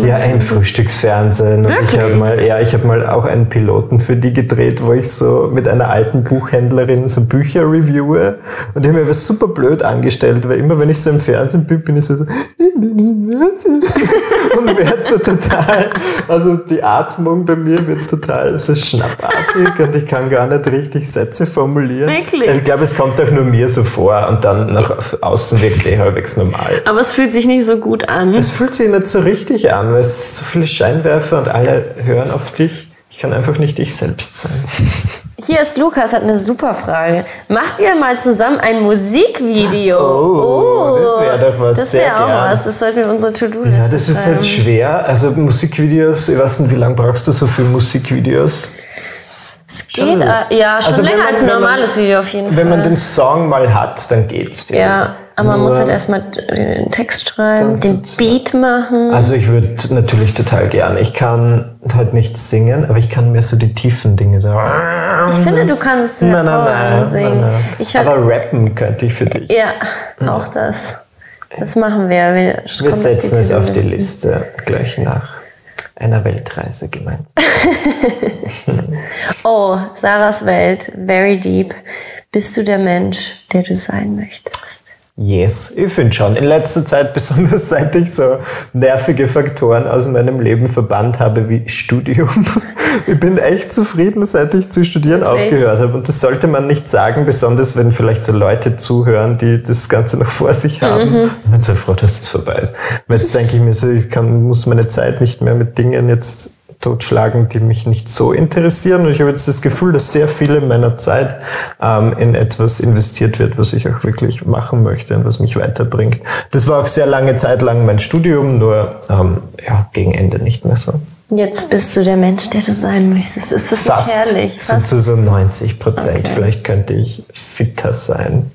Ja, 0.05 0.17
ein 0.17 0.41
Frühstücksfernsehen. 0.41 1.65
Und 1.65 1.73
ich 1.81 1.97
habe 1.97 2.13
mal, 2.15 2.43
ja, 2.43 2.59
ich 2.59 2.73
habe 2.73 2.85
mal 2.85 3.07
auch 3.07 3.23
einen 3.23 3.47
Piloten 3.47 4.01
für 4.01 4.17
die 4.17 4.33
gedreht, 4.33 4.83
wo 4.83 4.91
ich 4.91 5.09
so 5.09 5.49
mit 5.53 5.65
einer 5.65 5.87
alten 5.87 6.25
Buchhändlerin 6.25 7.07
so 7.07 7.21
Bücher 7.21 7.61
reviewe. 7.61 8.39
Und 8.73 8.83
die 8.83 8.89
haben 8.89 8.95
mir 8.95 9.07
was 9.07 9.25
super 9.25 9.47
blöd 9.47 9.81
angestellt, 9.81 10.49
weil 10.49 10.57
immer, 10.57 10.77
wenn 10.77 10.89
ich 10.89 11.01
so 11.01 11.09
im 11.09 11.21
Fernsehen 11.21 11.65
bin, 11.65 11.81
bin 11.81 11.95
ich 11.95 12.03
so, 12.03 12.17
so 12.17 12.25
ich 12.57 12.73
bin 12.75 12.99
im 12.99 13.29
Fernsehen. 13.29 13.81
und 14.57 14.77
werde 14.77 15.03
so 15.03 15.17
total, 15.17 15.89
also 16.27 16.57
die 16.57 16.83
Atmung 16.83 17.45
bei 17.45 17.55
mir 17.55 17.87
wird 17.87 18.09
total 18.09 18.57
so 18.57 18.75
schnappartig 18.75 19.68
ruhig 19.69 19.87
und 19.87 19.95
ich 19.95 20.05
kann 20.05 20.29
gar 20.29 20.47
nicht 20.47 20.67
richtig 20.67 21.09
Sätze 21.09 21.45
formulieren. 21.45 22.09
Wirklich? 22.09 22.49
Ich 22.49 22.63
glaube, 22.63 22.83
es 22.83 22.95
kommt 22.95 23.19
auch 23.21 23.31
nur 23.31 23.43
mir 23.43 23.69
so 23.69 23.83
vor 23.83 24.27
und 24.29 24.43
dann 24.45 24.73
nach 24.73 24.91
außen 25.21 25.61
wirkt 25.61 25.81
es 25.81 25.85
eh 25.85 25.97
halbwegs 25.97 26.37
normal. 26.37 26.81
Aber 26.85 26.99
es 26.99 27.11
fühlt 27.11 27.33
sich 27.33 27.45
nicht 27.45 27.65
so 27.65 27.77
gut 27.77 28.07
an. 28.09 28.35
Es 28.35 28.49
fühlt 28.49 28.75
sich 28.75 28.89
nicht 28.89 29.07
so 29.07 29.19
richtig 29.19 29.73
an, 29.73 29.93
weil 29.93 29.99
es 29.99 30.39
so 30.39 30.45
viele 30.45 30.67
Scheinwerfer 30.67 31.39
und 31.39 31.49
alle 31.49 31.95
hören 32.03 32.31
auf 32.31 32.51
dich. 32.51 32.87
Ich 33.11 33.17
kann 33.17 33.33
einfach 33.33 33.57
nicht 33.57 33.79
ich 33.79 33.95
selbst 33.95 34.37
sein. 34.37 34.63
Hier 35.45 35.61
ist 35.61 35.77
Lukas, 35.77 36.13
hat 36.13 36.23
eine 36.23 36.37
super 36.37 36.73
Frage. 36.73 37.25
Macht 37.47 37.79
ihr 37.79 37.95
mal 37.95 38.17
zusammen 38.17 38.59
ein 38.59 38.81
Musikvideo? 38.81 39.97
Oh, 39.97 40.93
oh 40.93 40.97
das 40.97 41.19
wäre 41.19 41.39
doch 41.39 41.59
was. 41.59 41.77
Das 41.79 41.93
wäre 41.93 42.15
auch 42.15 42.27
gern. 42.27 42.51
was. 42.51 42.63
Das 42.65 42.79
sollten 42.79 42.97
wir 42.97 43.09
unsere 43.09 43.33
To-Do-Liste 43.33 43.77
Ja, 43.77 43.87
das 43.87 44.09
ist 44.09 44.25
halt 44.25 44.45
schwer. 44.45 45.05
Also 45.05 45.31
Musikvideos, 45.31 46.29
ich 46.29 46.37
weiß 46.37 46.61
nicht, 46.61 46.71
wie 46.71 46.75
lange 46.75 46.95
brauchst 46.95 47.27
du 47.27 47.31
so 47.31 47.47
für 47.47 47.63
Musikvideos? 47.63 48.69
Es 49.69 49.87
geht, 49.87 50.03
schon, 50.03 50.21
äh, 50.21 50.25
ja, 50.49 50.81
schon 50.81 50.93
also 50.93 51.01
länger 51.03 51.17
man, 51.17 51.27
als 51.27 51.39
ein 51.41 51.45
normales 51.45 51.95
man, 51.95 52.05
Video 52.05 52.19
auf 52.19 52.29
jeden 52.29 52.47
Fall. 52.47 52.57
Wenn 52.57 52.69
man 52.69 52.83
den 52.83 52.97
Song 52.97 53.47
mal 53.47 53.71
hat, 53.71 54.09
dann 54.09 54.27
geht's. 54.27 54.67
Ja, 54.69 55.15
aber 55.35 55.49
man 55.49 55.59
muss 55.61 55.75
halt 55.75 55.89
erstmal 55.89 56.21
den 56.21 56.89
Text 56.91 57.29
schreiben, 57.29 57.79
den 57.79 58.01
Beat 58.17 58.53
machen. 58.53 59.13
Also 59.13 59.35
ich 59.35 59.47
würde 59.47 59.75
natürlich 59.91 60.33
total 60.33 60.67
gerne. 60.67 60.99
Ich 60.99 61.13
kann 61.13 61.75
halt 61.95 62.13
nicht 62.13 62.35
singen, 62.35 62.85
aber 62.89 62.97
ich 62.97 63.09
kann 63.09 63.31
mehr 63.31 63.43
so 63.43 63.55
die 63.55 63.73
tiefen 63.73 64.15
Dinge 64.15 64.41
sagen. 64.41 65.29
Ich 65.29 65.37
finde, 65.37 65.65
du 65.65 65.77
kannst 65.77 66.21
nein, 66.23 66.31
nein, 66.31 66.45
nein, 66.45 67.09
singen. 67.11 67.41
Nein, 67.41 67.63
nein. 67.77 68.07
aber 68.07 68.27
rappen 68.27 68.75
könnte 68.75 69.05
ich 69.05 69.13
für 69.13 69.25
dich. 69.25 69.49
Ja, 69.51 69.73
auch 70.27 70.47
das. 70.47 70.95
Das 71.57 71.75
machen 71.75 72.09
wir. 72.09 72.35
Wir, 72.35 72.63
wir 72.65 72.93
setzen 72.93 73.39
es 73.39 73.51
auf 73.53 73.71
die 73.71 73.81
Liste 73.81 74.47
gleich 74.65 74.97
nach 74.97 75.38
einer 75.99 76.23
Weltreise 76.23 76.89
gemeint. 76.89 77.27
oh, 79.43 79.77
Sarahs 79.93 80.45
Welt, 80.45 80.91
very 80.95 81.39
deep. 81.39 81.75
Bist 82.31 82.55
du 82.57 82.63
der 82.63 82.77
Mensch, 82.77 83.33
der 83.51 83.63
du 83.63 83.75
sein 83.75 84.15
möchtest? 84.15 84.78
Yes, 85.21 85.73
ich 85.75 85.91
finde 85.91 86.15
schon. 86.15 86.37
In 86.37 86.45
letzter 86.45 86.85
Zeit, 86.85 87.13
besonders 87.13 87.67
seit 87.67 87.93
ich 87.95 88.13
so 88.13 88.37
nervige 88.71 89.27
Faktoren 89.27 89.85
aus 89.85 90.07
meinem 90.07 90.39
Leben 90.39 90.67
verbannt 90.67 91.19
habe 91.19 91.49
wie 91.49 91.67
Studium. 91.67 92.29
Ich 93.05 93.19
bin 93.19 93.37
echt 93.37 93.71
zufrieden, 93.71 94.25
seit 94.25 94.55
ich 94.55 94.71
zu 94.71 94.83
studieren 94.83 95.21
Wirklich? 95.21 95.45
aufgehört 95.45 95.79
habe. 95.79 95.93
Und 95.93 96.07
das 96.07 96.19
sollte 96.21 96.47
man 96.47 96.65
nicht 96.65 96.89
sagen, 96.89 97.23
besonders 97.23 97.77
wenn 97.77 97.91
vielleicht 97.91 98.25
so 98.25 98.31
Leute 98.33 98.77
zuhören, 98.77 99.37
die 99.37 99.61
das 99.61 99.89
Ganze 99.89 100.17
noch 100.17 100.27
vor 100.27 100.55
sich 100.55 100.81
haben. 100.81 101.11
Mhm. 101.11 101.29
Ich 101.43 101.51
bin 101.51 101.61
so 101.61 101.75
froh, 101.75 101.93
dass 101.93 102.19
das 102.19 102.29
vorbei 102.29 102.55
ist. 102.55 102.75
Weil 103.07 103.17
jetzt 103.17 103.33
denke 103.35 103.55
ich 103.55 103.61
mir 103.61 103.75
so, 103.75 103.91
ich 103.91 104.09
kann, 104.09 104.43
muss 104.43 104.65
meine 104.65 104.87
Zeit 104.87 105.21
nicht 105.21 105.39
mehr 105.41 105.53
mit 105.53 105.77
Dingen 105.77 106.09
jetzt 106.09 106.58
totschlagen, 106.79 107.49
die 107.49 107.59
mich 107.59 107.85
nicht 107.85 108.07
so 108.07 108.31
interessieren. 108.31 109.05
Und 109.05 109.11
ich 109.11 109.19
habe 109.19 109.29
jetzt 109.29 109.47
das 109.47 109.61
Gefühl, 109.61 109.91
dass 109.91 110.11
sehr 110.11 110.27
viele 110.27 110.61
meiner 110.61 110.97
Zeit 110.97 111.37
ähm, 111.81 112.15
in 112.17 112.35
etwas 112.35 112.79
investiert 112.79 113.39
wird, 113.39 113.57
was 113.57 113.73
ich 113.73 113.87
auch 113.89 114.03
wirklich 114.03 114.45
machen 114.45 114.83
möchte 114.83 115.15
und 115.15 115.25
was 115.25 115.39
mich 115.39 115.57
weiterbringt. 115.57 116.19
Das 116.51 116.67
war 116.67 116.81
auch 116.81 116.87
sehr 116.87 117.05
lange 117.05 117.35
Zeit 117.35 117.61
lang 117.61 117.85
mein 117.85 117.99
Studium, 117.99 118.57
nur 118.57 118.89
ähm, 119.09 119.41
ja, 119.65 119.89
gegen 119.93 120.13
Ende 120.13 120.39
nicht 120.39 120.65
mehr 120.65 120.77
so. 120.77 120.93
Jetzt 121.31 121.69
bist 121.69 121.95
du 121.95 122.03
der 122.03 122.17
Mensch, 122.17 122.49
der 122.49 122.61
du 122.61 122.71
sein 122.71 123.13
möchtest. 123.13 123.51
Ist 123.51 123.71
das 123.71 123.81
Fast 123.83 124.17
nicht 124.17 124.33
herrlich? 124.33 124.53
Fast 124.53 124.67
sind 124.67 124.85
zu 124.87 124.99
so 124.99 125.15
90 125.15 125.79
Prozent. 125.79 126.19
Okay. 126.25 126.31
Vielleicht 126.33 126.63
könnte 126.63 126.93
ich 126.93 127.23
fitter 127.33 127.93
sein. 127.93 128.49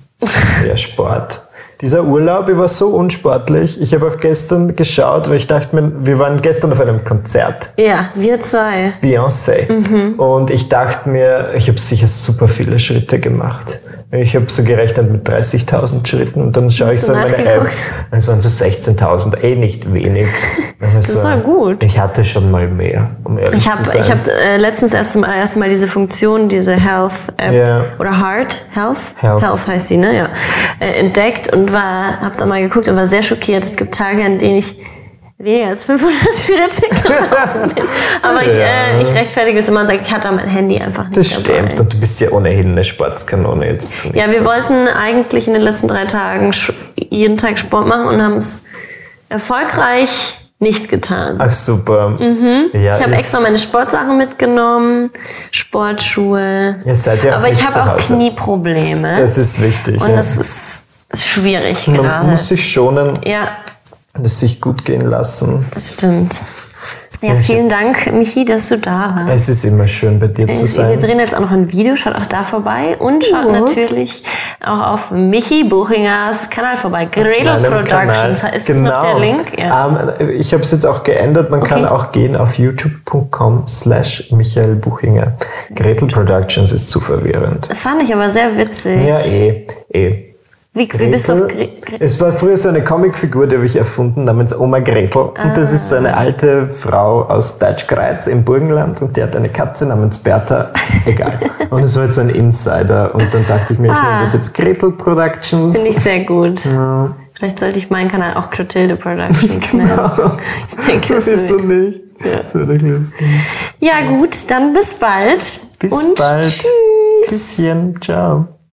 Mehr 0.62 0.76
Sport. 0.76 1.43
Dieser 1.84 2.02
Urlaub, 2.02 2.48
ich 2.48 2.56
war 2.56 2.66
so 2.66 2.88
unsportlich. 2.96 3.78
Ich 3.78 3.92
habe 3.92 4.08
auch 4.08 4.16
gestern 4.16 4.74
geschaut, 4.74 5.28
weil 5.28 5.36
ich 5.36 5.46
dachte 5.46 5.76
mir, 5.76 5.92
wir 6.00 6.18
waren 6.18 6.40
gestern 6.40 6.72
auf 6.72 6.80
einem 6.80 7.04
Konzert. 7.04 7.72
Ja, 7.76 8.08
wir 8.14 8.40
zwei. 8.40 8.94
Beyoncé. 9.02 9.70
Mhm. 9.70 10.14
Und 10.18 10.50
ich 10.50 10.70
dachte 10.70 11.10
mir, 11.10 11.50
ich 11.54 11.68
habe 11.68 11.78
sicher 11.78 12.08
super 12.08 12.48
viele 12.48 12.78
Schritte 12.78 13.20
gemacht. 13.20 13.80
Ich 14.10 14.36
habe 14.36 14.46
so 14.48 14.62
gerechnet 14.62 15.10
mit 15.10 15.28
30.000 15.28 16.06
Schritten 16.06 16.42
und 16.42 16.56
dann 16.56 16.70
schaue 16.70 16.94
ich 16.94 17.02
so 17.02 17.12
in 17.12 17.20
meine 17.20 17.44
App. 17.44 17.68
Es 18.10 18.28
waren 18.28 18.40
so 18.40 18.48
16.000, 18.48 19.42
eh 19.42 19.56
nicht 19.56 19.92
wenig. 19.92 20.28
Also, 20.94 21.14
das 21.14 21.24
war 21.24 21.38
gut. 21.38 21.82
Ich 21.82 21.98
hatte 21.98 22.22
schon 22.22 22.50
mal 22.50 22.68
mehr, 22.68 23.10
um 23.24 23.38
ehrlich 23.38 23.62
ich 23.62 23.68
hab, 23.68 23.76
zu 23.76 23.84
sein. 23.84 24.02
Ich 24.02 24.10
habe 24.10 24.30
äh, 24.30 24.58
letztens 24.58 24.92
erst 24.92 25.16
mal, 25.16 25.34
erst 25.34 25.56
mal 25.56 25.68
diese 25.68 25.88
Funktion, 25.88 26.48
diese 26.48 26.74
Health 26.74 27.12
App 27.38 27.52
yeah. 27.52 27.86
oder 27.98 28.10
Heart 28.10 28.60
Health, 28.70 28.98
Health, 29.16 29.42
Health 29.42 29.66
heißt 29.66 29.88
sie, 29.88 29.96
ne? 29.96 30.14
Ja, 30.14 30.28
äh, 30.80 31.00
entdeckt 31.00 31.50
und 31.52 31.72
war, 31.72 32.20
habe 32.20 32.34
da 32.36 32.44
mal 32.44 32.60
geguckt 32.60 32.86
und 32.88 32.96
war 32.96 33.06
sehr 33.06 33.22
schockiert. 33.22 33.64
Es 33.64 33.76
gibt 33.76 33.94
Tage, 33.94 34.22
an 34.24 34.38
denen 34.38 34.58
ich 34.58 34.76
weniger 35.44 35.68
als 35.68 35.84
500 35.84 36.16
Schritte 36.34 36.88
gelaufen 36.88 37.74
bin. 37.74 37.84
Aber 38.22 38.42
ich, 38.42 38.48
äh, 38.48 39.02
ich 39.02 39.08
rechtfertige 39.14 39.58
es 39.60 39.68
immer 39.68 39.80
und 39.82 39.86
sage, 39.86 40.00
ich 40.04 40.10
hatte 40.10 40.30
mein 40.32 40.48
Handy 40.48 40.78
einfach 40.78 41.04
nicht 41.04 41.16
Das 41.16 41.30
dabei. 41.42 41.58
stimmt. 41.68 41.80
Und 41.80 41.92
du 41.92 42.00
bist 42.00 42.20
ja 42.20 42.30
ohnehin 42.30 42.72
eine 42.72 42.84
Sportskanone 42.84 43.66
jetzt. 43.68 43.98
tu 43.98 44.08
Ja, 44.14 44.30
wir 44.30 44.44
wollten 44.44 44.88
eigentlich 44.88 45.46
in 45.46 45.52
den 45.54 45.62
letzten 45.62 45.88
drei 45.88 46.06
Tagen 46.06 46.52
jeden 46.96 47.36
Tag 47.36 47.58
Sport 47.58 47.86
machen 47.86 48.06
und 48.06 48.22
haben 48.22 48.38
es 48.38 48.64
erfolgreich 49.28 50.38
nicht 50.60 50.88
getan. 50.88 51.36
Ach 51.38 51.52
super. 51.52 52.16
Ja, 52.18 52.26
Mhm. 52.26 52.70
ich 52.72 52.88
habe 53.02 53.12
extra 53.16 53.40
meine 53.40 53.58
Sportsachen 53.58 54.16
mitgenommen, 54.16 55.10
Sportschuhe. 55.50 56.78
Ihr 56.86 56.94
seid 56.94 57.24
ja 57.24 57.36
Aber 57.36 57.48
ich 57.48 57.62
habe 57.66 57.92
auch. 57.92 57.96
Knieprobleme. 57.98 59.14
Das 59.14 59.36
ist 59.36 59.60
wichtig. 59.60 60.00
und 60.00 60.08
ja. 60.08 60.16
das 60.16 60.36
ist, 60.38 60.84
ist 61.10 61.26
schwierig 61.26 61.86
Man 61.88 61.96
gerade. 61.98 62.28
muss 62.28 62.48
sich 62.48 62.66
schonen 62.72 63.18
Ja, 63.24 63.48
und 64.16 64.24
es 64.26 64.40
sich 64.40 64.60
gut 64.60 64.84
gehen 64.84 65.02
lassen. 65.08 65.66
das 65.72 65.92
stimmt. 65.94 66.42
Ja, 67.20 67.32
Ja, 67.32 67.34
vielen 67.36 67.70
Dank, 67.70 68.12
Michi, 68.12 68.44
dass 68.44 68.68
du 68.68 68.76
da 68.78 69.14
warst. 69.16 69.34
Es 69.34 69.48
ist 69.48 69.64
immer 69.64 69.86
schön, 69.86 70.18
bei 70.20 70.26
dir 70.26 70.46
zu 70.48 70.60
Wir 70.62 70.66
sein. 70.68 71.00
drehen 71.00 71.18
jetzt 71.18 71.34
auch 71.34 71.40
noch 71.40 71.52
ein 71.52 71.72
Video, 71.72 71.96
schaut 71.96 72.14
auch 72.14 72.26
da 72.26 72.44
vorbei 72.44 72.96
und 72.98 73.24
schaut 73.24 73.50
natürlich 73.50 74.24
auch 74.62 74.80
auf 74.94 75.10
Michi 75.10 75.64
Buchingers 75.64 76.50
Kanal 76.50 76.76
vorbei. 76.76 77.06
Gradle 77.06 77.66
Productions, 77.70 78.40
Kanal. 78.40 78.56
ist 78.56 78.68
das 78.68 78.76
noch 78.76 79.02
der 79.02 79.18
Link? 79.20 79.58
Ja. 79.58 79.88
Ähm, 80.20 80.30
ich 80.38 80.52
habe 80.52 80.62
es 80.64 80.70
jetzt 80.72 80.84
auch 80.86 81.02
geändert. 81.02 81.50
Man 81.50 81.62
kann 81.62 81.84
Okay. 81.86 81.94
auch 81.94 82.12
gehen 82.12 82.36
auf 82.36 82.58
youtube.com 82.58 83.66
slash 83.68 84.30
Michael 84.30 84.74
Buchinger. 84.74 85.32
Gretel 85.74 86.08
Productions 86.08 86.72
ist 86.72 86.90
zu 86.90 87.00
verwirrend. 87.00 87.70
Fand 87.74 88.02
ich 88.02 88.12
aber 88.12 88.28
sehr 88.28 88.54
witzig. 88.58 89.02
Ja, 89.02 89.20
eh, 89.20 89.66
eh. 89.90 90.33
Wie, 90.76 90.88
wie 90.92 91.06
bist 91.06 91.28
du 91.28 91.34
auf 91.34 91.48
Gretel, 91.48 91.80
Gre 91.80 91.96
Gre 91.98 92.04
es 92.04 92.20
war 92.20 92.32
früher 92.32 92.56
so 92.56 92.68
eine 92.68 92.82
Comicfigur, 92.82 93.46
die 93.46 93.54
habe 93.56 93.64
ich 93.66 93.76
erfunden, 93.76 94.24
namens 94.24 94.58
Oma 94.58 94.80
Gretel. 94.80 95.22
Und 95.22 95.56
das 95.56 95.72
ist 95.72 95.88
so 95.88 95.94
Ah. 95.94 95.98
eine 95.98 96.16
alte 96.16 96.68
Frau 96.68 97.22
aus 97.22 97.58
Deutschkreuz 97.58 98.26
im 98.26 98.44
Burgenland 98.44 99.00
und 99.00 99.16
die 99.16 99.22
hat 99.22 99.36
eine 99.36 99.48
Katze 99.50 99.86
namens 99.86 100.18
Bertha. 100.18 100.72
Egal. 101.06 101.38
und 101.70 101.84
es 101.84 101.94
war 101.96 102.04
jetzt 102.04 102.16
so 102.16 102.22
ein 102.22 102.28
Insider. 102.28 103.14
Und 103.14 103.32
dann 103.32 103.46
dachte 103.46 103.72
ich 103.72 103.78
mir, 103.78 103.92
ich 103.92 103.98
Ah. 103.98 104.02
nenne 104.08 104.20
das 104.22 104.32
jetzt 104.32 104.52
Gretel 104.52 104.90
Productions. 104.92 105.74
Finde 105.76 105.90
ich 105.90 105.98
sehr 106.02 106.24
gut. 106.24 106.58
Vielleicht 107.34 107.58
sollte 107.60 107.78
ich 107.78 107.90
meinen 107.90 108.08
Kanal 108.10 108.34
auch 108.36 108.50
Clotilde 108.50 108.96
Productions 108.96 109.72
nennen. 109.74 109.90
Ich 110.78 110.84
denke, 110.86 111.14
das 111.14 111.26
Wieso 111.26 111.54
wird- 111.56 111.64
nicht? 111.66 112.00
Das 112.42 112.54
wäre 112.54 112.74
lustig. 112.76 113.26
Ja 113.80 114.00
gut, 114.08 114.36
dann 114.48 114.72
bis 114.72 114.94
bald. 114.94 115.60
Bis 115.78 115.92
und 115.92 116.16
bald. 116.16 116.46
Tschüss. 116.46 117.56
Küsschen. 117.56 117.94
Ciao. 118.00 118.46